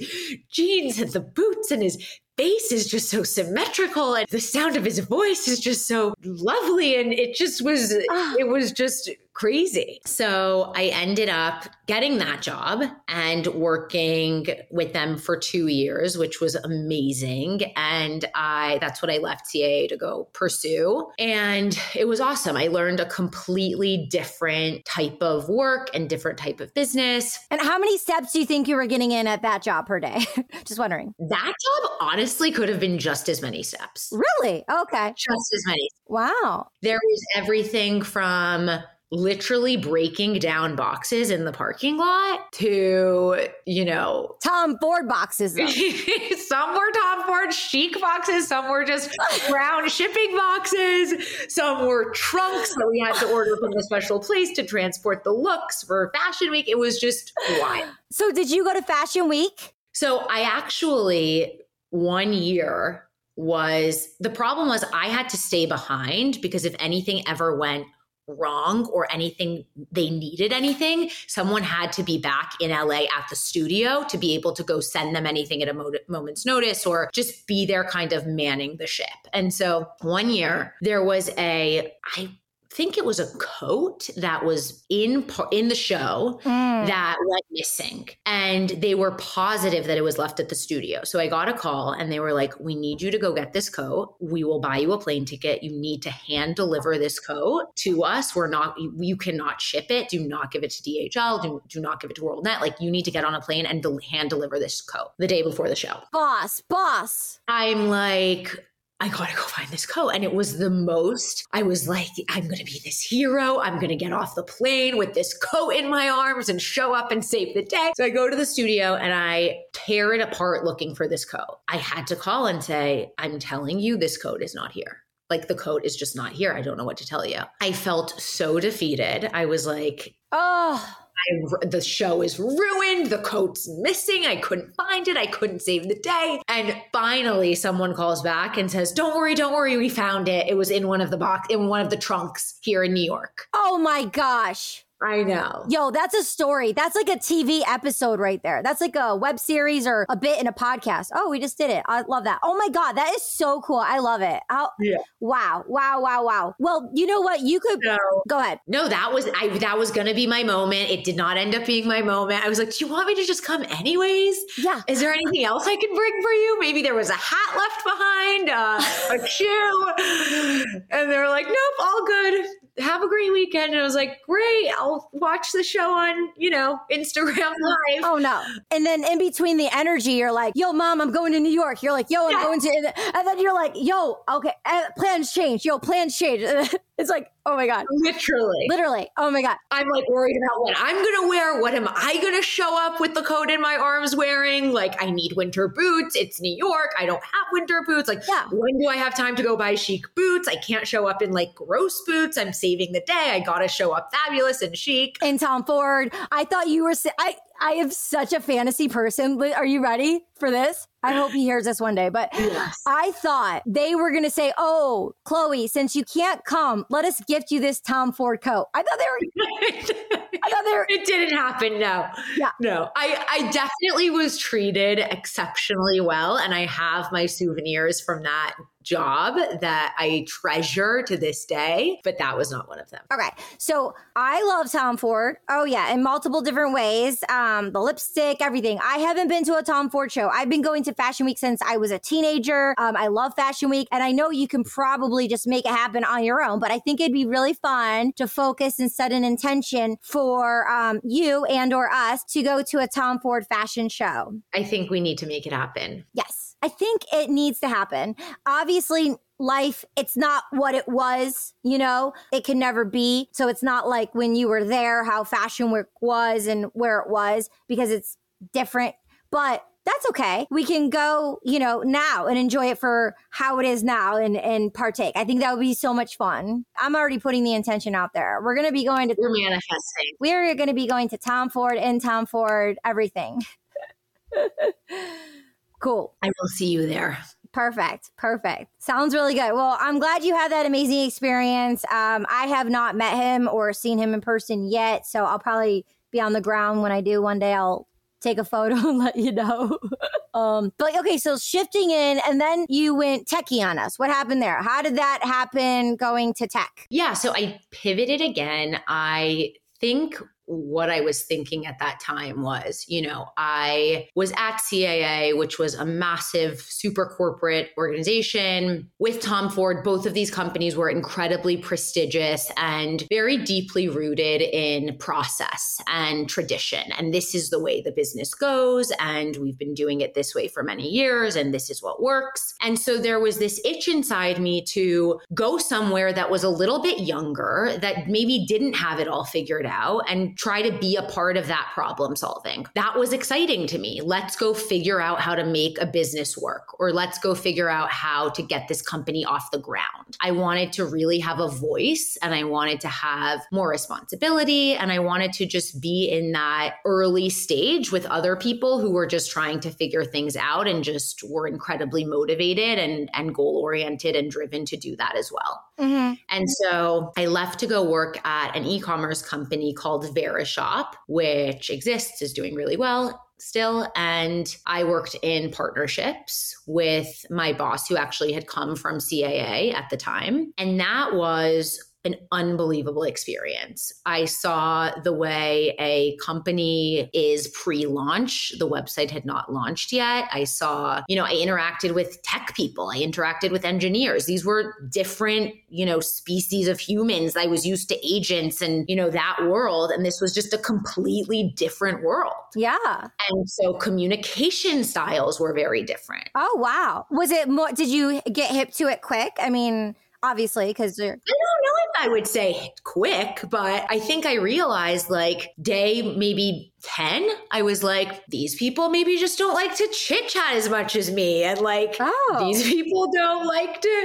[0.49, 4.85] jeans and the boots and his face is just so symmetrical and the sound of
[4.85, 8.35] his voice is just so lovely and it just was ah.
[8.37, 9.99] it was just crazy.
[10.03, 16.41] So I ended up getting that job and working with them for two years, which
[16.41, 17.61] was amazing.
[17.75, 21.07] And I that's what I left CAA to go pursue.
[21.19, 22.57] And it was awesome.
[22.57, 27.37] I learned a completely different type of work and different type of business.
[27.51, 29.99] And how many steps do you think you were getting in at that job per
[29.99, 30.25] day?
[30.65, 31.13] just wondering.
[31.19, 34.11] That job honestly could have been just as many steps.
[34.11, 34.63] Really?
[34.67, 35.13] Okay.
[35.15, 35.89] Just as many.
[36.07, 36.69] Wow.
[36.81, 38.71] There was everything from
[39.11, 45.53] literally breaking down boxes in the parking lot to, you know, Tom Ford boxes.
[46.47, 49.09] some were Tom Ford chic boxes, some were just
[49.49, 51.13] brown shipping boxes,
[51.47, 55.31] some were trunks that we had to order from a special place to transport the
[55.31, 56.67] looks for Fashion Week.
[56.67, 57.89] It was just wild.
[58.11, 59.73] So, did you go to Fashion Week?
[59.93, 61.59] So, I actually,
[61.91, 67.55] one year, was the problem was I had to stay behind because if anything ever
[67.55, 67.85] went
[68.27, 73.35] wrong or anything they needed anything someone had to be back in LA at the
[73.35, 77.09] studio to be able to go send them anything at a mo- moment's notice or
[77.13, 79.07] just be there kind of manning the ship.
[79.33, 82.29] And so one year there was a i
[82.77, 86.85] think it was a coat that was in in the show mm.
[86.85, 91.03] that went missing and they were positive that it was left at the studio.
[91.03, 93.51] So i got a call and they were like we need you to go get
[93.51, 94.15] this coat.
[94.21, 95.63] We will buy you a plane ticket.
[95.63, 98.35] You need to hand deliver this coat to us.
[98.35, 100.09] We're not you, cannot ship it.
[100.09, 102.61] Do not give it to dhl do, do not give it to worldnet.
[102.61, 105.41] Like you need to get on a plane and hand deliver this coat the day
[105.41, 105.97] before the show.
[106.11, 107.39] Boss boss.
[107.47, 108.63] I'm like
[108.99, 110.09] I gotta go find this coat.
[110.09, 113.59] And it was the most, I was like, I'm gonna be this hero.
[113.59, 117.11] I'm gonna get off the plane with this coat in my arms and show up
[117.11, 117.91] and save the day.
[117.95, 121.59] So I go to the studio and I tear it apart looking for this coat.
[121.67, 125.03] I had to call and say, I'm telling you, this coat is not here.
[125.29, 126.53] Like the coat is just not here.
[126.53, 127.41] I don't know what to tell you.
[127.61, 129.29] I felt so defeated.
[129.33, 133.07] I was like, oh I, the show is ruined.
[133.07, 134.25] The coat's missing.
[134.25, 135.17] I couldn't find it.
[135.17, 136.41] I couldn't save the day.
[136.47, 139.77] And finally, someone calls back and says, "Don't worry, don't worry.
[139.77, 140.47] We found it.
[140.47, 143.03] It was in one of the box in one of the trunks here in New
[143.03, 144.85] York." Oh my gosh!
[145.01, 145.65] I know.
[145.69, 146.71] Yo, that's a story.
[146.71, 148.61] That's like a TV episode right there.
[148.63, 151.09] That's like a web series or a bit in a podcast.
[151.13, 151.83] Oh, we just did it.
[151.87, 152.39] I love that.
[152.43, 153.77] Oh my God, that is so cool.
[153.77, 154.39] I love it.
[154.49, 154.97] How, Yeah.
[155.19, 156.55] Wow, wow, wow, wow.
[156.59, 157.41] Well, you know what?
[157.41, 157.97] You could No.
[158.27, 158.59] go ahead.
[158.67, 160.89] No, that was I that was gonna be my moment.
[160.89, 162.43] It did not end up being my moment.
[162.43, 164.37] I was like, Do you want me to just come anyways?
[164.57, 164.81] Yeah.
[164.87, 166.57] Is there anything else I can bring for you?
[166.59, 169.93] Maybe there was a hat left behind, uh, a shoe.
[170.89, 172.45] And they were like, Nope, all good.
[172.79, 173.71] Have a great weekend.
[173.73, 178.03] And I was like, Great, I'll watch the show on, you know, Instagram live.
[178.03, 178.43] Oh no.
[178.71, 181.83] And then in between the energy, you're like, yo, mom, I'm going to New York.
[181.83, 182.43] You're like, yo, I'm Yeah.
[182.43, 185.65] going to, and then you're like, yo, okay, uh, plans change.
[185.65, 186.43] Yo, plans change.
[186.97, 187.85] it's like, oh my God.
[187.91, 188.65] Literally.
[188.69, 189.07] Literally.
[189.17, 189.57] Oh my God.
[189.71, 191.61] I'm like worried about what I'm gonna wear.
[191.61, 194.73] What am I gonna show up with the coat in my arms wearing?
[194.73, 196.15] Like, I need winter boots.
[196.15, 196.91] It's New York.
[196.97, 198.07] I don't have winter boots.
[198.07, 198.45] Like, Yeah.
[198.51, 200.47] when do I have time to go buy chic boots?
[200.47, 202.37] I can't show up in like gross boots.
[202.37, 203.31] I'm saving the day.
[203.31, 205.17] I gotta show up fabulous and chic.
[205.21, 209.41] And Tom Ford, I thought you were, I, I am such a fantasy person.
[209.53, 210.87] Are you ready for this?
[211.03, 212.09] I hope he hears this one day.
[212.09, 212.81] But Yes.
[212.85, 217.21] I thought they were going to say, oh, Chloe, since you can't come, let us
[217.27, 218.67] gift you this Tom Ford coat.
[218.73, 219.45] I thought they were,
[220.43, 221.79] I thought they were, it didn't happen.
[221.79, 222.07] No.
[222.37, 222.51] Yeah.
[222.59, 222.89] No.
[222.95, 226.37] I, I definitely was treated exceptionally well.
[226.37, 228.55] And I have my souvenirs from that
[228.87, 233.01] job that I treasure to this day, but that was not one of them.
[233.13, 235.37] Okay, so I love Tom Ford.
[235.49, 237.23] Oh yeah, in multiple different ways.
[237.29, 238.79] Um, the lipstick, everything.
[238.83, 240.29] I haven't been to a Tom Ford show.
[240.29, 242.73] I've been going to Fashion Week since I was a teenager.
[242.77, 246.03] Um, I love Fashion Week, and I know you can probably just make it happen
[246.03, 246.59] on your own.
[246.59, 251.01] But I think it'd be really fun to focus and set an intention for um,
[251.03, 254.33] you and or us to go to a Tom Ford fashion show.
[254.53, 256.05] I think we need to make it happen.
[256.13, 256.46] Yes.
[256.61, 258.15] I think it needs to happen.
[258.45, 263.29] Obviously, life, it's not what it was, you know, it can never be.
[263.31, 267.09] So it's not like when you were there, how Fashion Week was and where it
[267.09, 268.17] was, because it's
[268.53, 268.95] different.
[269.29, 270.47] But that's okay.
[270.51, 274.35] We can go, you know, now and enjoy it for how it is now and,
[274.35, 275.13] and partake.
[275.15, 276.65] I think that would be so much fun.
[276.77, 278.41] I'm already putting the intention out there.
[278.43, 280.11] We're going to be going to, We're manifesting.
[280.19, 283.41] we're going to be going to Tom Ford and Tom Ford, everything.
[285.79, 286.15] cool.
[286.21, 287.17] I will see you there.
[287.53, 288.11] Perfect.
[288.17, 288.71] Perfect.
[288.79, 289.53] Sounds really good.
[289.53, 291.83] Well, I'm glad you had that amazing experience.
[291.85, 295.85] Um, I have not met him or seen him in person yet, so I'll probably
[296.11, 297.21] be on the ground when I do.
[297.21, 297.87] One day I'll
[298.21, 299.79] take a photo and let you know.
[300.33, 303.97] um, but okay, so shifting in, and then you went techie on us.
[303.97, 304.61] What happened there?
[304.61, 306.85] How did that happen going to tech?
[306.89, 308.79] Yeah, so I pivoted again.
[308.87, 314.57] I think what I was thinking at that time was, you know, I was at
[314.57, 319.83] CAA, which was a massive, super corporate organization with Tom Ford.
[319.83, 326.91] Both of these companies were incredibly prestigious and very deeply rooted in process and tradition.
[326.97, 328.91] And this is the way the business goes.
[328.99, 331.35] And we've been doing it this way for many years.
[331.35, 332.55] And this is what works.
[332.61, 336.81] And so there was this itch inside me to go somewhere that was a little
[336.81, 341.03] bit younger, that maybe didn't have it all figured out, and try to be a
[341.03, 342.65] part of that problem solving.
[342.75, 344.01] That was exciting to me.
[344.01, 347.89] Let's go figure out how to make a business work, or let's go figure out
[347.89, 350.17] how to get this company off the ground.
[350.21, 354.91] I wanted to really have a voice and I wanted to have more responsibility and
[354.91, 359.31] I wanted to just be in that early stage with other people who were just
[359.31, 364.31] trying to figure things out and just were incredibly motivated and, and goal oriented and
[364.31, 365.63] driven to do that as well.
[365.79, 366.13] Mm-hmm.
[366.29, 371.69] And so I left to go work at an e commerce company called Verishop, which
[371.69, 373.87] exists, is doing really well still.
[373.95, 379.89] And I worked in partnerships with my boss, who actually had come from CAA at
[379.89, 380.53] the time.
[380.57, 383.91] And that was an unbelievable experience.
[384.05, 388.53] I saw the way a company is pre launch.
[388.59, 390.29] The website had not launched yet.
[390.31, 394.25] I saw, you know, I interacted with tech people, I interacted with engineers.
[394.25, 397.35] These were different, you know, species of humans.
[397.35, 399.91] I was used to agents and, you know, that world.
[399.91, 402.33] And this was just a completely different world.
[402.55, 402.77] Yeah.
[403.29, 406.29] And so communication styles were very different.
[406.35, 407.05] Oh, wow.
[407.11, 409.33] Was it more, did you get hip to it quick?
[409.39, 413.99] I mean, obviously, because you're, I don't know if I would say quick, but I
[413.99, 419.53] think I realized like day maybe 10, I was like, these people maybe just don't
[419.53, 421.43] like to chit chat as much as me.
[421.43, 422.35] And like, Oh.
[422.39, 423.95] these people don't like to, you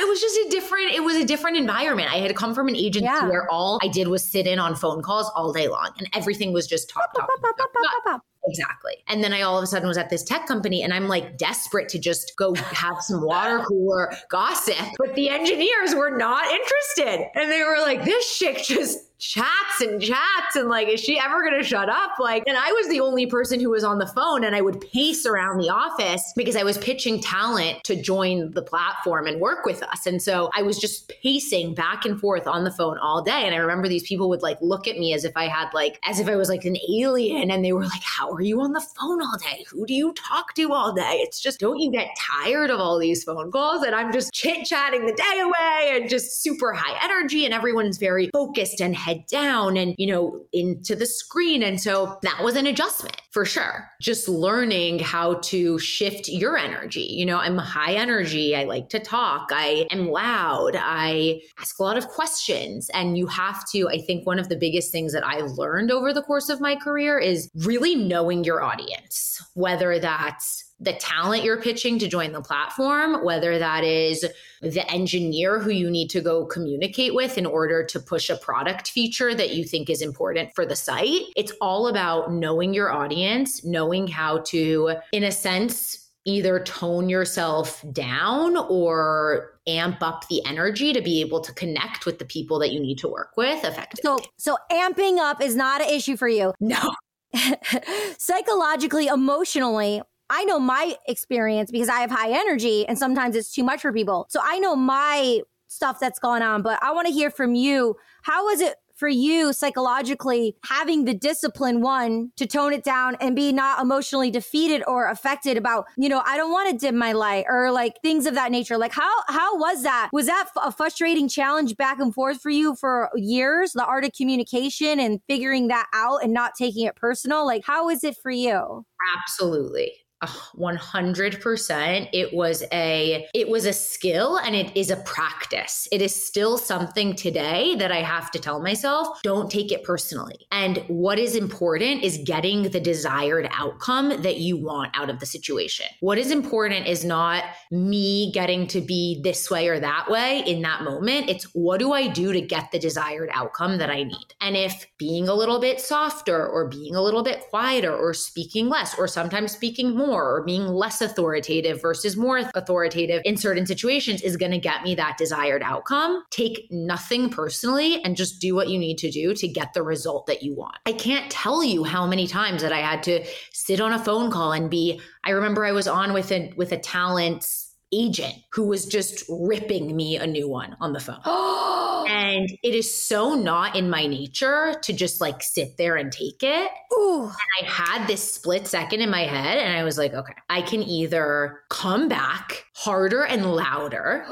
[0.00, 2.12] know, it was just a different, it was a different environment.
[2.12, 3.28] I had come from an agency Yeah.
[3.28, 6.52] where all I did was sit in on phone calls all day long and everything
[6.52, 8.22] was just talk, talk, talk, talk, talk.
[8.44, 8.94] Exactly.
[9.06, 11.36] And then I all of a sudden was at this tech company and I'm like
[11.36, 14.76] desperate to just go have some water cooler gossip.
[14.98, 17.28] But the engineers were not interested.
[17.34, 21.42] And they were like, this chick just chats and chats and like, is she ever
[21.42, 22.12] going to shut up?
[22.18, 24.80] Like, and I was the only person who was on the phone and I would
[24.80, 29.66] pace around the office because I was pitching talent to join the platform and work
[29.66, 30.06] with us.
[30.06, 33.42] And so I was just pacing back and forth on the phone all day.
[33.44, 36.00] And I remember these people would like look at me as if I had like,
[36.04, 37.50] as if I was like an alien.
[37.50, 39.64] And they were like, how are you on the phone all day?
[39.70, 41.18] Who do you talk to all day?
[41.20, 43.84] It's just, don't you get tired of all these phone calls?
[43.84, 47.44] And I'm just chit chatting the day away and just super high energy.
[47.44, 51.62] And everyone's very focused and head down and, you know, into the screen.
[51.62, 53.88] And so that was an adjustment for sure.
[54.00, 57.02] Just learning how to shift your energy.
[57.10, 58.54] You know, I'm high energy.
[58.54, 59.48] I like to talk.
[59.52, 60.76] I am loud.
[60.76, 62.88] I ask a lot of questions.
[62.94, 66.12] And you have to, I think one of the biggest things that I learned over
[66.12, 71.60] the course of my career is really knowing your audience, whether that's the talent you're
[71.60, 74.24] pitching to join the platform, whether that is
[74.62, 78.90] the engineer who you need to go communicate with in order to push a product
[78.90, 81.22] feature that you think is important for the site.
[81.36, 87.84] It's all about knowing your audience, knowing how to, in a sense, either tone yourself
[87.92, 92.72] down or amp up the energy to be able to connect with the people that
[92.72, 94.02] you need to work with effectively.
[94.02, 96.52] So so amping up is not an issue for you.
[96.60, 96.94] No.
[98.18, 103.64] Psychologically, emotionally, I know my experience because I have high energy and sometimes it's too
[103.64, 104.26] much for people.
[104.30, 107.96] So I know my stuff that's going on, but I want to hear from you.
[108.22, 113.34] How was it for you psychologically having the discipline one to tone it down and
[113.34, 117.12] be not emotionally defeated or affected about you know i don't want to dim my
[117.12, 118.76] light or like things of that nature?
[118.76, 120.10] Like how how was that?
[120.12, 124.12] Was that a frustrating challenge back and forth for you for years the art of
[124.12, 127.46] communication and figuring that out and not taking it personal?
[127.46, 128.84] Like how is it for you?
[129.16, 135.88] Absolutely 100% it was a it was a skill and it is a practice.
[135.90, 140.46] It is still something today that i have to tell myself don't take it personally.
[140.52, 145.26] And what is important is getting the desired outcome that you want out of the
[145.26, 145.86] situation.
[146.00, 150.60] What is important is not me getting to be this way or that way in
[150.62, 151.30] that moment.
[151.30, 154.34] It's what do i do to get the desired outcome that i need?
[154.40, 158.68] And if being a little bit softer or being a little bit quieter or speaking
[158.68, 163.64] less or sometimes speaking more more or being less authoritative versus more authoritative in certain
[163.64, 166.24] situations is going to get me that desired outcome.
[166.30, 170.26] Take nothing personally and just do what you need to do to get the result
[170.26, 170.76] that you want.
[170.86, 174.30] I can't tell you how many times that I had to sit on a phone
[174.30, 177.46] call and be I remember I was on with a with a talent
[177.92, 181.20] agent who was just ripping me a new one on the phone.
[182.10, 186.42] and it is so not in my nature to just like sit there and take
[186.42, 186.70] it.
[186.98, 187.24] Ooh.
[187.24, 190.62] And I had this split second in my head and I was like, okay, I
[190.62, 194.24] can either come back harder and louder,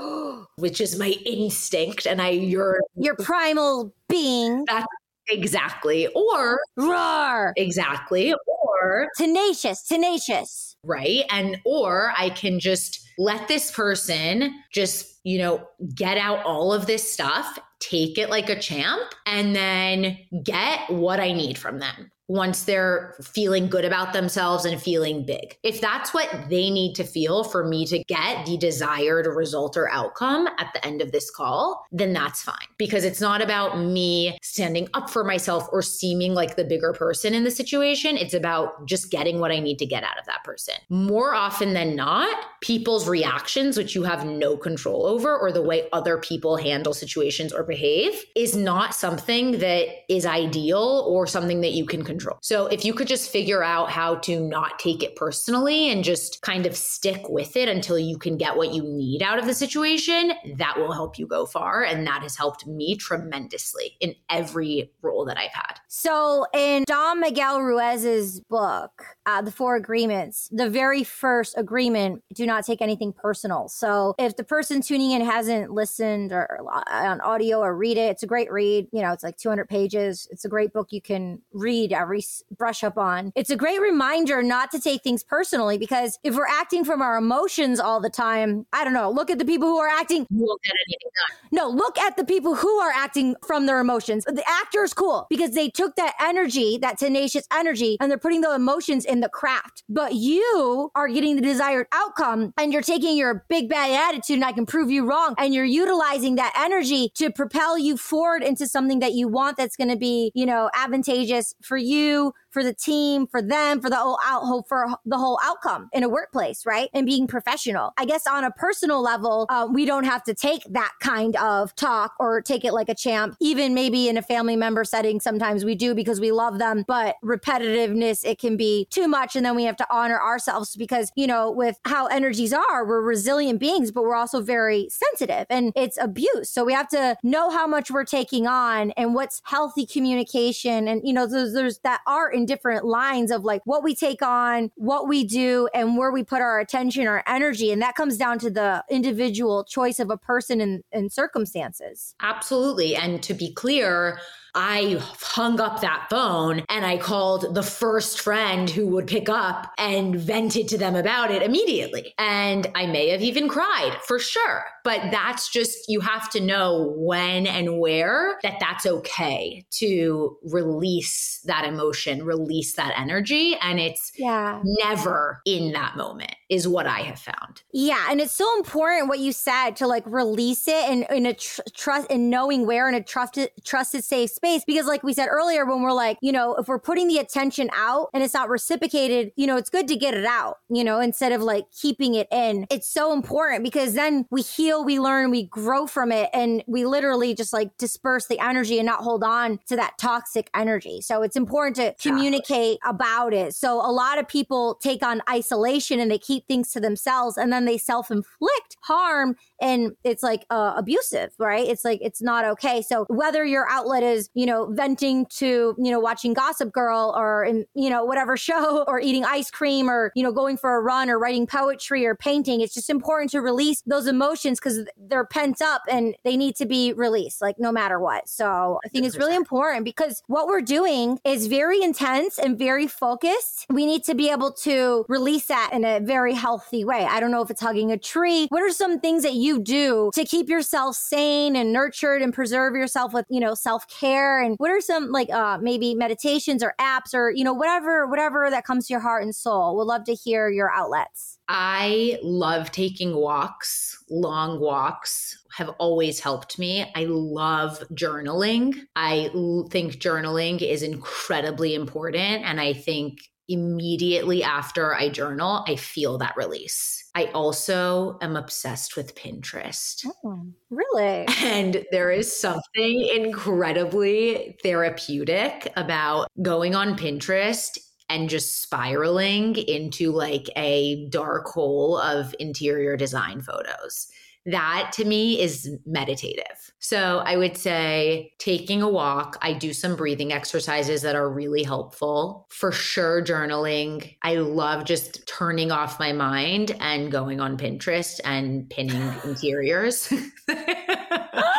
[0.57, 4.65] which is my instinct and I your your primal being.
[4.67, 4.87] That's
[5.29, 6.07] exactly.
[6.09, 7.53] Or roar.
[7.57, 8.33] Exactly.
[8.33, 10.77] Or tenacious, tenacious.
[10.85, 11.25] Right.
[11.31, 16.87] And or I can just let this person just, you know, get out all of
[16.87, 22.11] this stuff, take it like a champ, and then get what I need from them
[22.29, 25.57] once they're feeling good about themselves and feeling big.
[25.63, 29.91] If that's what they need to feel for me to get the desired result or
[29.91, 32.67] outcome at the end of this call, then that's fine.
[32.77, 37.33] Because it's not about me standing up for myself or seeming like the bigger person
[37.35, 38.19] in the situation.
[38.19, 40.75] It's about just getting what I need to get out of that person.
[40.91, 45.89] More often than not, people's reactions, which you have no control over, or the way
[45.95, 51.73] other people handle situations or behave, is not something that is ideal or something that
[51.73, 52.39] you can control control.
[52.43, 56.43] So if you could just figure out how to not take it personally and just
[56.43, 59.55] kind of stick with it until you can get what you need out of the
[59.55, 61.85] situation, that will help you go far.
[61.85, 65.79] And that has helped me tremendously in every role that I've had.
[65.89, 72.47] So in Don Miguel Ruiz's book, uh, The Four Agreements, the very first agreement, do
[72.47, 73.69] not take anything personal.
[73.69, 78.11] So if the person tuning in hasn't listened or, or on audio or read it,
[78.11, 78.89] it's a great read.
[78.93, 80.27] You know, it's like 200 pages.
[80.31, 82.25] It's a great book you can read re-
[82.57, 83.33] brush up on.
[83.35, 87.17] It's a great reminder not to take things personally because if we're acting from our
[87.17, 90.27] emotions all the time, I don't know, look at the people who are acting.
[90.31, 91.49] Won't get anything done.
[91.51, 94.25] No, look at the people who are acting from their emotions.
[94.25, 98.41] The actor is cool because they took that energy, that tenacious energy, and they're putting
[98.41, 99.85] the emotions in the craft.
[99.89, 104.45] But you are getting the desired outcome and you're taking your big bad attitude and
[104.45, 108.67] I can prove you wrong and you're utilizing that energy to propel you forward into
[108.67, 112.65] something that you want that's going to be, you know, advantageous for you you, for
[112.65, 116.67] the team, for them, for the whole out, for the whole outcome in a workplace,
[116.67, 116.91] right?
[116.93, 117.93] And being professional.
[117.97, 121.73] I guess on a personal level, um, we don't have to take that kind of
[121.77, 123.37] talk or take it like a champ.
[123.41, 127.15] Even maybe in a family member setting, sometimes we do because we love them, but
[127.25, 129.37] repetitiveness, it can be too much.
[129.37, 133.03] And then we have to honor ourselves because, you know, with how energies are, we're
[133.03, 136.51] resilient beings, but we're also very sensitive and it's abuse.
[136.51, 140.89] So we have to know how much we're taking on and what's healthy communication.
[140.89, 144.23] And, you know, there's, there's that art in different lines of like what we take
[144.23, 147.71] on, what we do, and where we put our attention, our energy.
[147.71, 152.17] And that comes down to the individual choice of a person and, and circumstances.
[152.21, 152.97] Absolutely.
[152.97, 154.19] And to be clear,
[154.55, 159.73] I hung up that phone and I called the first friend who would pick up
[159.79, 162.15] and vented to them about it immediately.
[162.19, 164.65] And I may have even cried for sure.
[164.85, 171.41] But that's just, you have to know when and where that that's okay to release
[171.45, 173.57] that emotion, release that energy.
[173.61, 174.61] And it's yeah.
[174.65, 177.63] never in that moment is what I have found.
[177.73, 178.07] Yeah.
[178.09, 181.61] And it's so important what you said to like release it in, in a tr-
[181.75, 184.63] trust and knowing where in a trusted, trusted, safe space.
[184.65, 187.69] Because like we said earlier, when we're like, you know, if we're putting the attention
[187.75, 191.01] out and it's not reciprocated, you know, it's good to get it out, you know,
[191.01, 192.67] instead of like keeping it in.
[192.71, 196.87] It's so important because then we heal we learn, we grow from it, and we
[196.87, 201.01] literally just like disperse the energy and not hold on to that toxic energy.
[201.01, 203.55] So it's important to communicate about it.
[203.55, 207.53] So a lot of people take on isolation and they keep things to themselves and
[207.53, 211.67] then they self inflict harm and it's like uh, abusive, right?
[211.67, 212.83] It's like it's not okay.
[212.83, 217.45] So whether your outlet is, you know, venting to, you know, watching Gossip Girl or
[217.45, 220.81] in, you know, whatever show or eating ice cream or, you know, going for a
[220.81, 225.27] run or writing poetry or painting, it's just important to release those emotions because they're
[225.27, 228.29] pent up and they need to be released, like no matter what.
[228.29, 229.07] So I think 100%.
[229.09, 233.67] it's really important because what we're doing is very intense and very focused.
[233.71, 237.05] We need to be able to release that in a very healthy way.
[237.05, 238.47] I don't know if it's hugging a tree.
[238.51, 242.75] What are some things that you do to keep yourself sane and nurtured and preserve
[242.75, 244.43] yourself with, you know, self care?
[244.43, 248.51] And what are some like uh, maybe meditations or apps or, you know, whatever, whatever
[248.51, 249.79] that comes to your heart and soul?
[249.79, 251.39] We'd love to hear your outlets.
[251.49, 256.91] I love taking walks, long walks have always helped me.
[256.95, 258.75] I love journaling.
[258.97, 259.31] I
[259.71, 262.45] think journaling is incredibly important.
[262.45, 267.08] And I think immediately after I journal, I feel that release.
[267.15, 270.07] I also am obsessed with Pinterest.
[270.25, 271.27] Oh, really?
[271.43, 277.79] And there is something incredibly therapeutic about going on Pinterest
[278.09, 284.09] and just spiraling into like a dark hole of interior design photos.
[284.51, 286.73] That to me is meditative.
[286.79, 291.63] So I would say taking a walk, I do some breathing exercises that are really
[291.63, 292.47] helpful.
[292.49, 294.17] For sure, journaling.
[294.23, 300.11] I love just turning off my mind and going on Pinterest and pinning interiors.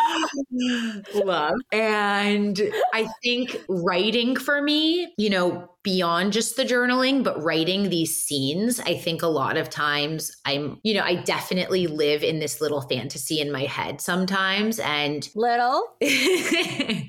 [1.25, 1.53] love.
[1.71, 2.59] And
[2.93, 8.79] I think writing for me, you know, beyond just the journaling, but writing these scenes,
[8.81, 12.81] I think a lot of times I'm, you know, I definitely live in this little
[12.81, 15.81] fantasy in my head sometimes and little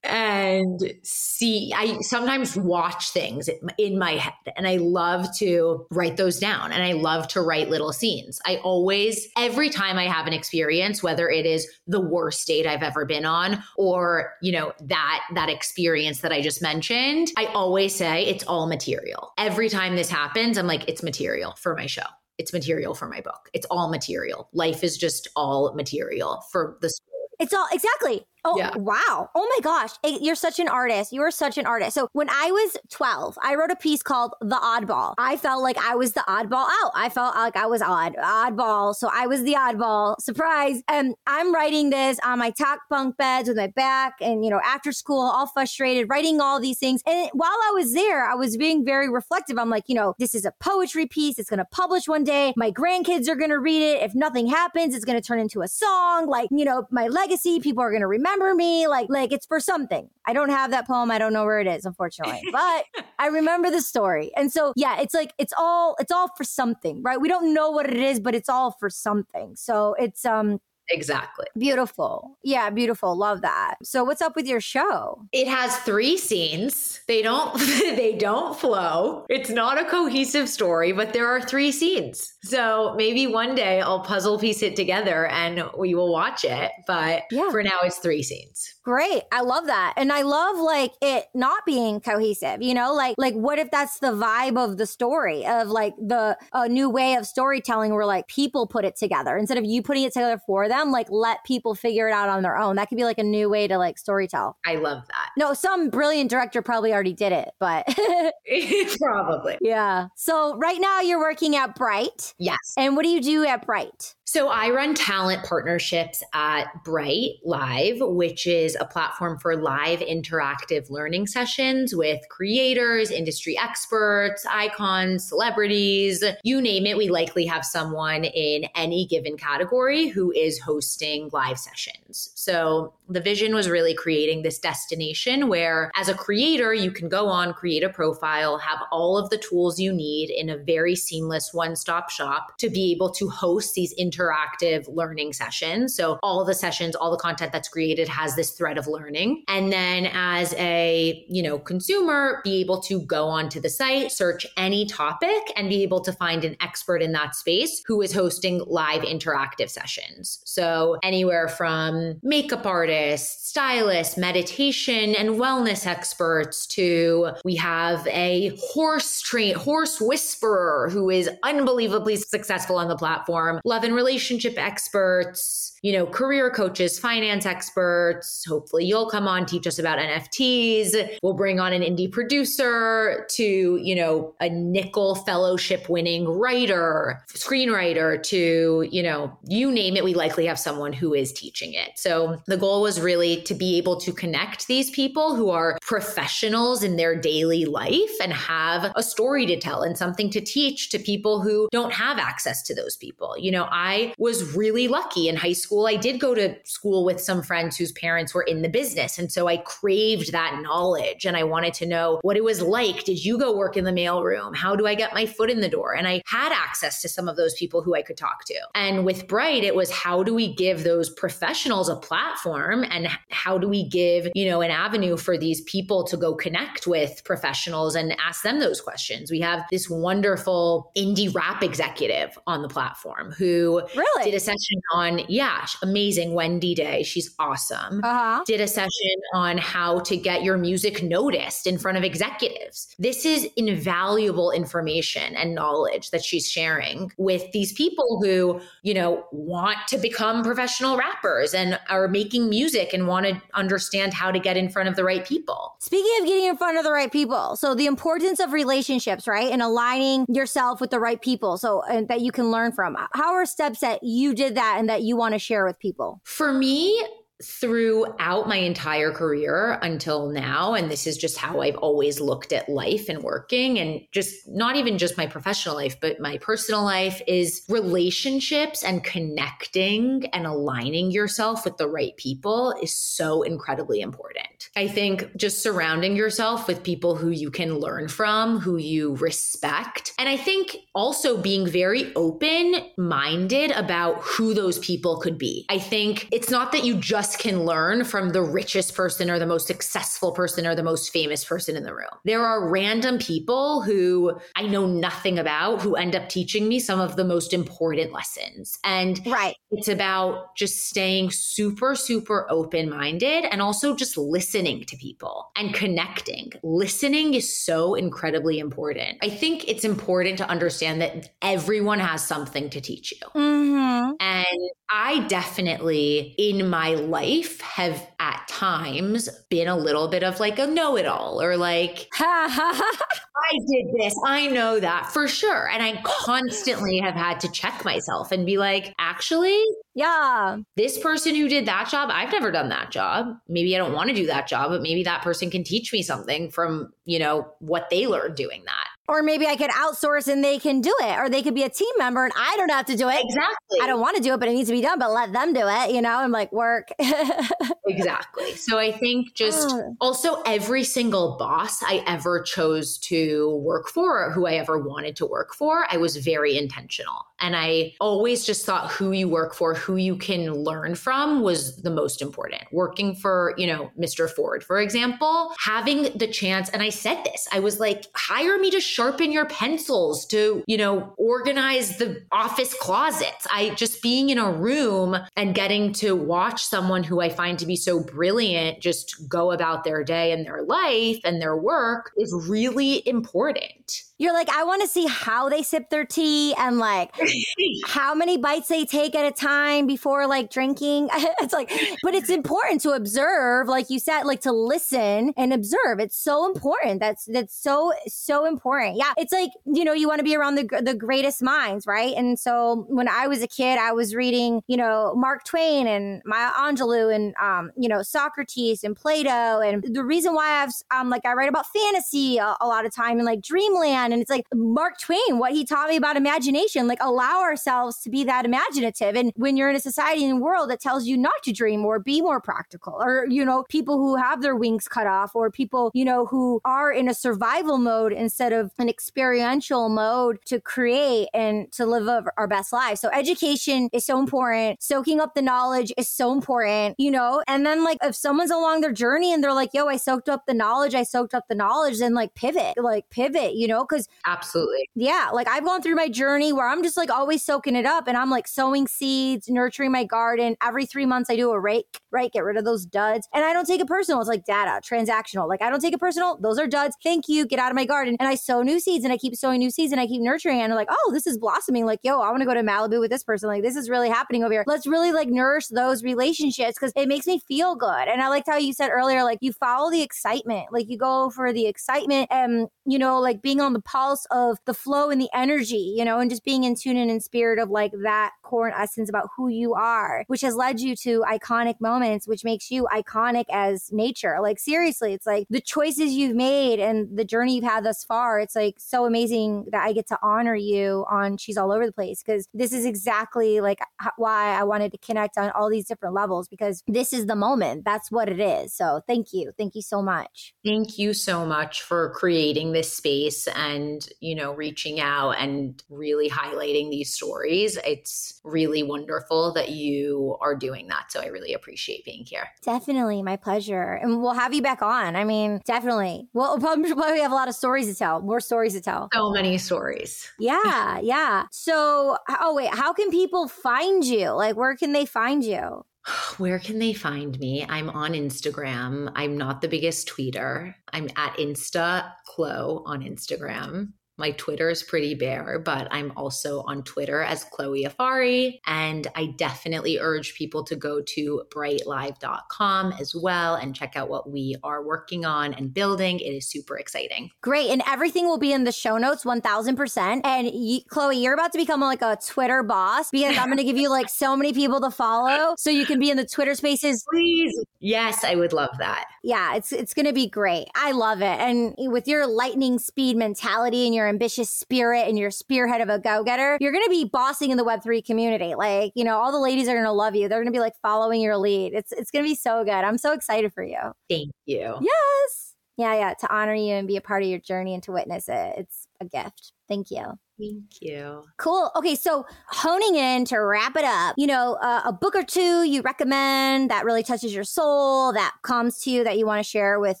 [0.02, 6.38] and see, I sometimes watch things in my head and I love to write those
[6.38, 8.40] down and I love to write little scenes.
[8.46, 12.82] I always, every time I have an experience, whether it is the worst date I've
[12.84, 17.94] ever been on or, you know, that, that experience that I just mentioned, I always
[17.94, 19.32] say it's all material.
[19.38, 22.02] Every time this happens, I'm like, it's material for my show.
[22.38, 23.48] It's material for my book.
[23.52, 24.48] It's all material.
[24.52, 27.10] Life is just all material for the story.
[27.40, 28.26] It's all exactly.
[28.44, 28.76] Oh, yeah.
[28.76, 29.30] wow.
[29.34, 29.90] Oh my gosh.
[30.04, 31.12] You're such an artist.
[31.12, 31.94] You are such an artist.
[31.94, 35.14] So when I was 12, I wrote a piece called The Oddball.
[35.16, 36.92] I felt like I was the oddball out.
[36.94, 38.94] I felt like I was odd, oddball.
[38.94, 40.20] So I was the oddball.
[40.20, 40.82] Surprise.
[40.88, 44.60] And I'm writing this on my talk bunk beds with my back and, you know,
[44.64, 47.00] after school, all frustrated, writing all these things.
[47.06, 49.58] And while I was there, I was being very reflective.
[49.58, 51.38] I'm like, you know, this is a poetry piece.
[51.38, 52.52] It's going to publish one day.
[52.56, 54.02] My grandkids are going to read it.
[54.02, 56.26] If nothing happens, it's going to turn into a song.
[56.26, 58.86] Like, you know, my legacy, people are going to remember remember me.
[58.88, 60.08] Like, like it's for something.
[60.26, 61.10] I don't have that poem.
[61.10, 62.84] I don't know where it is, unfortunately, but
[63.18, 64.32] I remember the story.
[64.36, 67.20] And so, yeah, it's like, it's all, it's all for something, right?
[67.20, 69.56] We don't know what it is, but it's all for something.
[69.56, 70.58] So it's, um,
[70.90, 71.46] Exactly.
[71.56, 72.38] Beautiful.
[72.42, 73.16] Yeah, beautiful.
[73.16, 73.76] Love that.
[73.82, 75.26] So what's up with your show?
[75.32, 77.00] It has three scenes.
[77.08, 79.24] They don't they don't flow.
[79.28, 82.34] It's not a cohesive story, but there are three scenes.
[82.42, 87.22] So maybe one day I'll puzzle piece it together and we will watch it, but
[87.30, 87.50] yeah.
[87.50, 88.73] for now it's three scenes.
[88.84, 89.22] Great.
[89.32, 89.94] I love that.
[89.96, 93.98] And I love like it not being cohesive, you know, like, like what if that's
[93.98, 98.28] the vibe of the story of like the a new way of storytelling where like
[98.28, 101.74] people put it together instead of you putting it together for them, like let people
[101.74, 102.76] figure it out on their own.
[102.76, 104.54] That could be like a new way to like storytell.
[104.66, 105.30] I love that.
[105.38, 107.86] No, some brilliant director probably already did it, but
[109.00, 109.56] probably.
[109.62, 110.08] Yeah.
[110.14, 112.34] So right now you're working at Bright.
[112.38, 112.74] Yes.
[112.76, 114.14] And what do you do at Bright?
[114.26, 120.88] So I run talent partnerships at Bright Live, which is a platform for live interactive
[120.88, 126.96] learning sessions with creators, industry experts, icons, celebrities, you name it.
[126.96, 132.30] We likely have someone in any given category who is hosting live sessions.
[132.34, 137.26] So the vision was really creating this destination where, as a creator, you can go
[137.26, 141.52] on, create a profile, have all of the tools you need in a very seamless
[141.52, 145.88] one stop shop to be able to host these interactive learning session.
[145.88, 149.44] So, all the sessions, all the content that's created has this thread of learning.
[149.48, 154.46] And then, as a you know consumer, be able to go onto the site, search
[154.56, 158.62] any topic, and be able to find an expert in that space who is hosting
[158.66, 160.40] live interactive sessions.
[160.44, 169.20] So, anywhere from makeup artists stylists, meditation and wellness experts to we have a horse
[169.20, 175.92] train horse whisperer who is unbelievably successful on the platform, love and relationship experts, you
[175.92, 178.42] know, career coaches, finance experts.
[178.48, 181.18] Hopefully, you'll come on, teach us about NFTs.
[181.22, 188.22] We'll bring on an indie producer to, you know, a Nicholl fellowship winning writer, screenwriter
[188.22, 190.04] to, you know, you name it.
[190.04, 191.90] We likely have someone who is teaching it.
[191.96, 196.82] So the goal was really to be able to connect these people who are professionals
[196.82, 200.98] in their daily life and have a story to tell and something to teach to
[200.98, 203.36] people who don't have access to those people.
[203.36, 207.04] You know, I was really lucky in high school school, I did go to school
[207.04, 209.18] with some friends whose parents were in the business.
[209.18, 213.02] And so I craved that knowledge and I wanted to know what it was like.
[213.02, 214.54] Did you go work in the mailroom?
[214.54, 215.94] How do I get my foot in the door?
[215.96, 218.54] And I had access to some of those people who I could talk to.
[218.76, 223.58] And with Bright, it was how do we give those professionals a platform and how
[223.58, 227.96] do we give, you know, an avenue for these people to go connect with professionals
[227.96, 229.28] and ask them those questions?
[229.28, 234.24] We have this wonderful indie rap executive on the platform who really?
[234.24, 237.02] did a session on, yeah, gosh, amazing Wendy Day.
[237.02, 238.02] She's awesome.
[238.04, 238.44] Uh-huh.
[238.46, 242.94] Did a session on how to get your music noticed in front of executives.
[242.98, 249.24] This is invaluable information and knowledge that she's sharing with these people who, you know,
[249.32, 254.38] want to become professional rappers and are making music and want to understand how to
[254.38, 255.76] get in front of the right people.
[255.78, 259.50] Speaking of getting in front of the right people, so the importance of relationships, right?
[259.50, 262.98] And aligning yourself with the right people so that you can learn from.
[263.12, 265.53] How are steps that you did that and that you want to share?
[265.54, 266.20] Share with people?
[266.24, 267.00] For me,
[267.44, 272.68] throughout my entire career until now and this is just how I've always looked at
[272.68, 277.20] life and working and just not even just my professional life but my personal life
[277.26, 284.70] is relationships and connecting and aligning yourself with the right people is so incredibly important.
[284.76, 290.12] I think just surrounding yourself with people who you can learn from, who you respect
[290.18, 295.66] and I think also being very open minded about who those people could be.
[295.68, 299.46] I think it's not that you just can learn from the richest person or the
[299.46, 302.10] most successful person or the most famous person in the room.
[302.24, 307.00] There are random people who I know nothing about who end up teaching me some
[307.00, 308.78] of the most important lessons.
[308.84, 309.56] And right.
[309.70, 315.74] it's about just staying super, super open minded and also just listening to people and
[315.74, 316.52] connecting.
[316.62, 319.18] Listening is so incredibly important.
[319.22, 323.28] I think it's important to understand that everyone has something to teach you.
[323.40, 324.12] Mm-hmm.
[324.20, 327.13] And I definitely, in my life,
[327.60, 332.08] have at times been a little bit of like a know it all or like,
[332.18, 334.14] I did this.
[334.24, 335.68] I know that for sure.
[335.68, 339.62] And I constantly have had to check myself and be like, actually,
[339.94, 340.58] yeah.
[340.76, 343.36] This person who did that job, I've never done that job.
[343.48, 346.02] Maybe I don't want to do that job, but maybe that person can teach me
[346.02, 348.88] something from, you know, what they learned doing that.
[349.06, 351.18] Or maybe I could outsource and they can do it.
[351.18, 353.22] Or they could be a team member and I don't have to do it.
[353.22, 353.80] Exactly.
[353.82, 355.52] I don't want to do it, but it needs to be done, but let them
[355.52, 356.88] do it, you know, I'm like work.
[357.86, 358.52] exactly.
[358.54, 359.96] So I think just oh.
[360.00, 365.16] also every single boss I ever chose to work for or who I ever wanted
[365.16, 369.54] to work for, I was very intentional And I always just thought who you work
[369.54, 372.62] for, who you can learn from was the most important.
[372.72, 374.30] Working for, you know, Mr.
[374.30, 378.70] Ford, for example, having the chance, and I said this, I was like, hire me
[378.70, 383.46] to sharpen your pencils, to, you know, organize the office closets.
[383.52, 387.66] I just being in a room and getting to watch someone who I find to
[387.66, 392.32] be so brilliant just go about their day and their life and their work is
[392.48, 394.00] really important.
[394.16, 397.10] You're like, I want to see how they sip their tea and like
[397.86, 401.08] how many bites they take at a time before like drinking.
[401.40, 405.98] it's like, but it's important to observe, like you said, like to listen and observe.
[405.98, 407.00] It's so important.
[407.00, 408.96] That's that's so so important.
[408.98, 412.14] Yeah, it's like you know you want to be around the the greatest minds, right?
[412.16, 416.22] And so when I was a kid, I was reading you know Mark Twain and
[416.24, 419.60] Maya Angelou and um you know Socrates and Plato.
[419.60, 422.94] And the reason why I've um like I write about fantasy a, a lot of
[422.94, 426.86] time and like Dreamland and it's like Mark Twain, what he taught me about imagination,
[426.86, 429.16] like allow ourselves to be that imaginative.
[429.16, 431.98] And when you're in a society and world that tells you not to dream or
[431.98, 435.90] be more practical, or, you know, people who have their wings cut off, or people,
[435.94, 441.28] you know, who are in a survival mode instead of an experiential mode to create
[441.34, 443.00] and to live our best lives.
[443.00, 444.82] So education is so important.
[444.82, 448.80] Soaking up the knowledge is so important, you know, and then like if someone's along
[448.80, 451.54] their journey and they're like, yo, I soaked up the knowledge, I soaked up the
[451.54, 455.94] knowledge, then like pivot, like pivot, you know, because absolutely, yeah, like I've gone through
[455.94, 459.48] my journey where I'm just like always soaking it up and I'm like sowing seeds,
[459.48, 460.56] nurturing my garden.
[460.62, 462.32] Every three months, I do a rake, right?
[462.32, 463.28] Get rid of those duds.
[463.32, 464.20] And I don't take it personal.
[464.20, 465.48] It's like data, transactional.
[465.48, 466.38] Like I don't take it personal.
[466.40, 466.96] Those are duds.
[467.02, 467.46] Thank you.
[467.46, 468.16] Get out of my garden.
[468.18, 470.60] And I sow new seeds and I keep sowing new seeds and I keep nurturing.
[470.60, 471.86] And I'm like, oh, this is blossoming.
[471.86, 473.48] Like, yo, I want to go to Malibu with this person.
[473.48, 474.64] Like, this is really happening over here.
[474.66, 478.08] Let's really like nourish those relationships because it makes me feel good.
[478.08, 480.66] And I liked how you said earlier, like you follow the excitement.
[480.72, 484.58] Like you go for the excitement and, you know, like being on the pulse of
[484.64, 487.58] the flow and the energy, you know, and just being in tune and in spirit
[487.58, 491.24] of like that core and essence about who you are, which has led you to
[491.30, 494.38] iconic moments, which makes you iconic as nature.
[494.40, 498.40] Like seriously, it's like the choices you've made and the journey you've had thus far.
[498.40, 501.92] It's like so amazing that I get to honor you on She's All Over the
[501.92, 503.80] Place because this is exactly like
[504.16, 507.84] why I wanted to connect on all these different levels because this is the moment.
[507.84, 508.74] That's what it is.
[508.74, 509.52] So thank you.
[509.56, 510.54] Thank you so much.
[510.64, 513.73] Thank you so much for creating this space and,
[514.20, 517.78] you know, reaching out and really highlighting these stories.
[517.84, 521.10] It's really wonderful that you are doing that.
[521.10, 522.48] So I really appreciate being here.
[522.62, 523.22] Definitely.
[523.22, 523.92] My pleasure.
[523.94, 525.16] And we'll have you back on.
[525.16, 526.28] I mean, definitely.
[526.32, 529.08] Well, we'll probably have a lot of stories to tell, more stories to tell.
[529.12, 530.30] So many stories.
[530.44, 530.98] Yeah.
[531.00, 531.46] Yeah.
[531.50, 534.30] So, oh, wait, how can people find you?
[534.30, 535.84] Like, where can they find you?
[536.38, 537.64] Where can they find me?
[537.68, 539.12] I'm on Instagram.
[539.14, 540.74] I'm not the biggest tweeter.
[540.92, 543.92] I'm at Insta Clo on Instagram.
[544.16, 548.60] My Twitter is pretty bare, but I'm also on Twitter as Chloe Afari.
[548.66, 554.30] And I definitely urge people to go to brightlive.com as well and check out what
[554.30, 556.20] we are working on and building.
[556.20, 557.30] It is super exciting.
[557.40, 557.70] Great.
[557.70, 560.20] And everything will be in the show notes 1000%.
[560.24, 563.64] And you, Chloe, you're about to become like a Twitter boss because I'm going to
[563.64, 566.54] give you like so many people to follow so you can be in the Twitter
[566.54, 567.04] spaces.
[567.10, 567.52] Please.
[567.80, 569.06] Yes, I would love that.
[569.22, 570.68] Yeah, it's it's going to be great.
[570.74, 571.40] I love it.
[571.40, 575.88] And with your lightning speed mentality and your your ambitious spirit and your spearhead of
[575.88, 578.54] a go-getter, you're going to be bossing in the web3 community.
[578.54, 580.28] Like, you know, all the ladies are going to love you.
[580.28, 581.72] They're going to be like following your lead.
[581.74, 582.72] It's it's going to be so good.
[582.72, 583.78] I'm so excited for you.
[584.08, 584.76] Thank you.
[584.80, 585.54] Yes.
[585.76, 588.28] Yeah, yeah, to honor you and be a part of your journey and to witness
[588.28, 588.54] it.
[588.58, 589.52] It's a gift.
[589.66, 590.18] Thank you.
[590.36, 591.22] Thank you.
[591.38, 591.70] Cool.
[591.76, 595.62] Okay, so honing in to wrap it up, you know, uh, a book or two
[595.62, 599.48] you recommend that really touches your soul, that comes to you that you want to
[599.48, 600.00] share with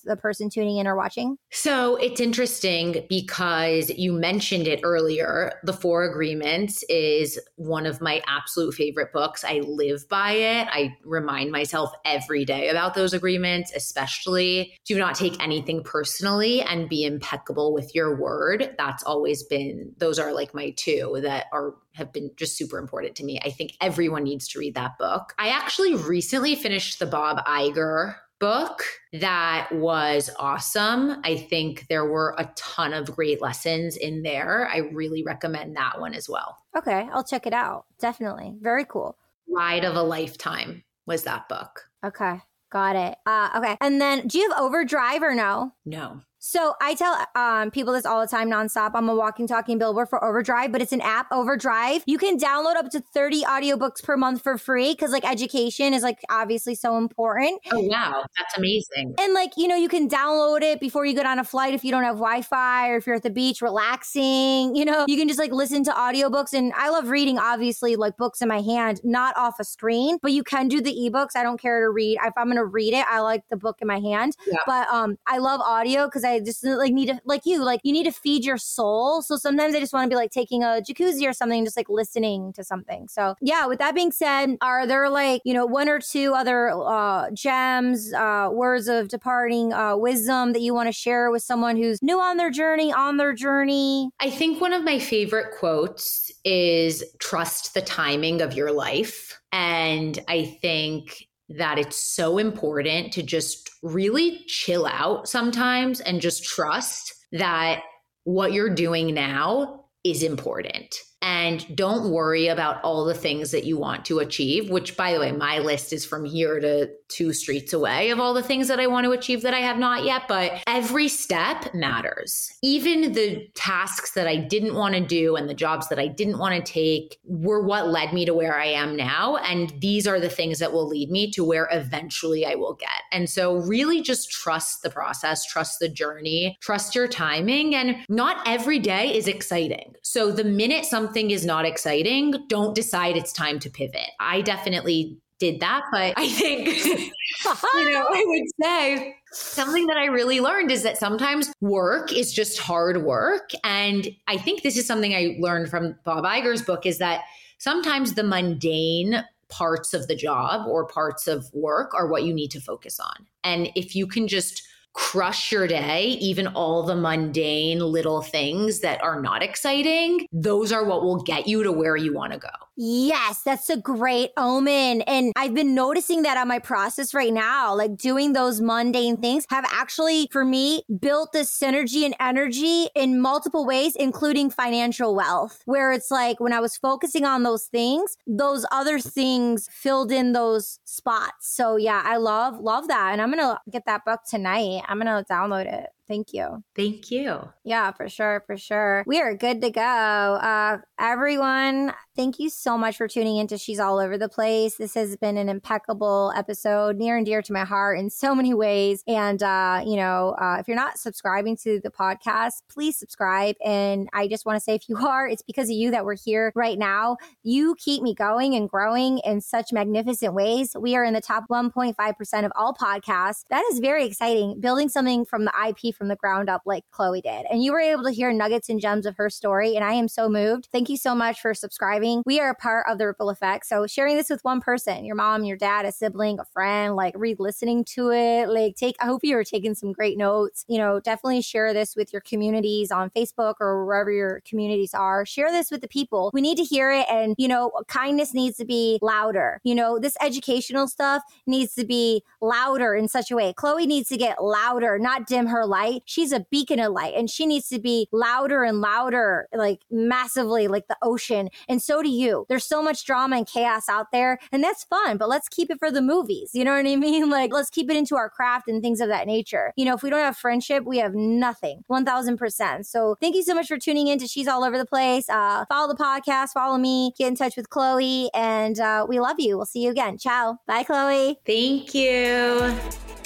[0.02, 1.36] the person tuning in or watching?
[1.52, 5.52] So it's interesting because you mentioned it earlier.
[5.62, 9.44] The Four Agreements is one of my absolute favorite books.
[9.44, 10.66] I live by it.
[10.72, 16.88] I remind myself every day about those agreements, especially do not take anything personally and
[16.88, 18.74] be impeccable with your word.
[18.78, 22.78] That's always been, those are are like my two that are have been just super
[22.78, 23.38] important to me.
[23.44, 25.34] I think everyone needs to read that book.
[25.38, 31.20] I actually recently finished the Bob Iger book that was awesome.
[31.24, 34.68] I think there were a ton of great lessons in there.
[34.70, 36.58] I really recommend that one as well.
[36.76, 37.86] Okay, I'll check it out.
[38.00, 38.56] Definitely.
[38.60, 39.16] Very cool.
[39.48, 41.84] Ride of a Lifetime was that book.
[42.04, 43.16] Okay, got it.
[43.24, 43.76] Uh, okay.
[43.80, 45.72] And then do you have Overdrive or no?
[45.86, 46.20] No.
[46.46, 48.90] So I tell um, people this all the time nonstop.
[48.92, 52.02] I'm a walking, talking billboard for Overdrive, but it's an app, Overdrive.
[52.04, 56.02] You can download up to 30 audiobooks per month for free because like education is
[56.02, 57.62] like obviously so important.
[57.72, 58.26] Oh, wow.
[58.36, 59.14] That's amazing.
[59.18, 61.82] And like, you know, you can download it before you get on a flight if
[61.82, 64.76] you don't have Wi Fi or if you're at the beach relaxing.
[64.76, 66.52] You know, you can just like listen to audiobooks.
[66.52, 70.32] And I love reading, obviously, like books in my hand, not off a screen, but
[70.32, 71.36] you can do the ebooks.
[71.36, 72.18] I don't care to read.
[72.22, 74.36] If I'm going to read it, I like the book in my hand.
[74.46, 74.58] Yeah.
[74.66, 77.92] But um, I love audio because I just like need to, like you, like you
[77.92, 79.22] need to feed your soul.
[79.22, 81.88] So sometimes I just want to be like taking a jacuzzi or something, just like
[81.88, 83.08] listening to something.
[83.08, 86.70] So yeah, with that being said, are there like, you know, one or two other
[86.70, 91.76] uh, gems, uh, words of departing uh, wisdom that you want to share with someone
[91.76, 94.10] who's new on their journey, on their journey?
[94.20, 99.40] I think one of my favorite quotes is trust the timing of your life.
[99.52, 106.44] And I think that it's so important to just really chill out sometimes and just
[106.44, 107.82] trust that
[108.24, 110.96] what you're doing now is important.
[111.20, 115.20] And don't worry about all the things that you want to achieve which by the
[115.20, 118.80] way my list is from here to two streets away of all the things that
[118.80, 122.52] i want to achieve that i have not yet but every step matters.
[122.62, 126.38] Even the tasks that i didn't want to do and the jobs that i didn't
[126.38, 129.36] want to take were what led me to where i am now.
[129.36, 133.02] And these are the things that will lead me to where eventually i will get.
[133.12, 137.74] And so really just trust the process trust the journey trust your timing.
[137.74, 139.94] And not every day is exciting.
[140.02, 144.10] So the minute something is not exciting, don't decide it's time to pivot.
[144.20, 150.06] I definitely did that, but I think, you know, I would say something that I
[150.06, 153.50] really learned is that sometimes work is just hard work.
[153.64, 157.22] And I think this is something I learned from Bob Iger's book is that
[157.58, 162.50] sometimes the mundane parts of the job or parts of work are what you need
[162.52, 163.26] to focus on.
[163.42, 164.62] And if you can just
[164.94, 170.84] crush your day, even all the mundane little things that are not exciting, those are
[170.84, 172.48] what will get you to where you want to go.
[172.76, 175.02] Yes, that's a great omen.
[175.02, 179.46] And I've been noticing that on my process right now, like doing those mundane things
[179.50, 185.62] have actually, for me, built this synergy and energy in multiple ways, including financial wealth,
[185.66, 190.32] where it's like when I was focusing on those things, those other things filled in
[190.32, 191.54] those spots.
[191.54, 193.12] So yeah, I love, love that.
[193.12, 194.82] And I'm going to get that book tonight.
[194.88, 195.90] I'm going to download it.
[196.06, 196.62] Thank you.
[196.76, 197.48] Thank you.
[197.64, 198.42] Yeah, for sure.
[198.46, 199.04] For sure.
[199.06, 199.80] We are good to go.
[199.80, 204.76] Uh, everyone, thank you so much for tuning into She's All Over the Place.
[204.76, 208.52] This has been an impeccable episode, near and dear to my heart in so many
[208.52, 209.02] ways.
[209.06, 213.56] And, uh, you know, uh, if you're not subscribing to the podcast, please subscribe.
[213.64, 216.18] And I just want to say, if you are, it's because of you that we're
[216.22, 217.16] here right now.
[217.42, 220.76] You keep me going and growing in such magnificent ways.
[220.78, 223.44] We are in the top 1.5% of all podcasts.
[223.48, 224.60] That is very exciting.
[224.60, 227.46] Building something from the IP from the ground up like Chloe did.
[227.50, 229.76] And you were able to hear nuggets and gems of her story.
[229.76, 230.68] And I am so moved.
[230.72, 232.22] Thank you so much for subscribing.
[232.26, 233.66] We are a part of the ripple effect.
[233.66, 237.14] So sharing this with one person, your mom, your dad, a sibling, a friend, like
[237.16, 240.64] re listening to it, like take, I hope you are taking some great notes.
[240.68, 245.26] You know, definitely share this with your communities on Facebook or wherever your communities are.
[245.26, 246.30] Share this with the people.
[246.32, 247.06] We need to hear it.
[247.10, 249.60] And, you know, kindness needs to be louder.
[249.64, 253.52] You know, this educational stuff needs to be louder in such a way.
[253.52, 256.02] Chloe needs to get louder, not dim her light light.
[256.06, 260.68] She's a beacon of light and she needs to be louder and louder, like massively,
[260.68, 261.48] like the ocean.
[261.68, 262.46] And so do you.
[262.48, 265.78] There's so much drama and chaos out there, and that's fun, but let's keep it
[265.78, 266.50] for the movies.
[266.54, 267.30] You know what I mean?
[267.30, 269.72] Like, let's keep it into our craft and things of that nature.
[269.76, 271.82] You know, if we don't have friendship, we have nothing.
[271.90, 272.86] 1000%.
[272.86, 275.28] So thank you so much for tuning in to She's All Over the Place.
[275.28, 279.36] Uh, follow the podcast, follow me, get in touch with Chloe, and uh, we love
[279.38, 279.56] you.
[279.56, 280.18] We'll see you again.
[280.18, 280.58] Ciao.
[280.66, 281.38] Bye, Chloe.
[281.46, 282.74] Thank you.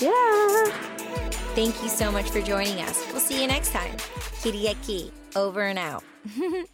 [0.01, 1.38] Yeah.
[1.59, 3.05] Thank you so much for joining us.
[3.11, 3.97] We'll see you next time.
[4.43, 6.05] Kiriaki, over and out.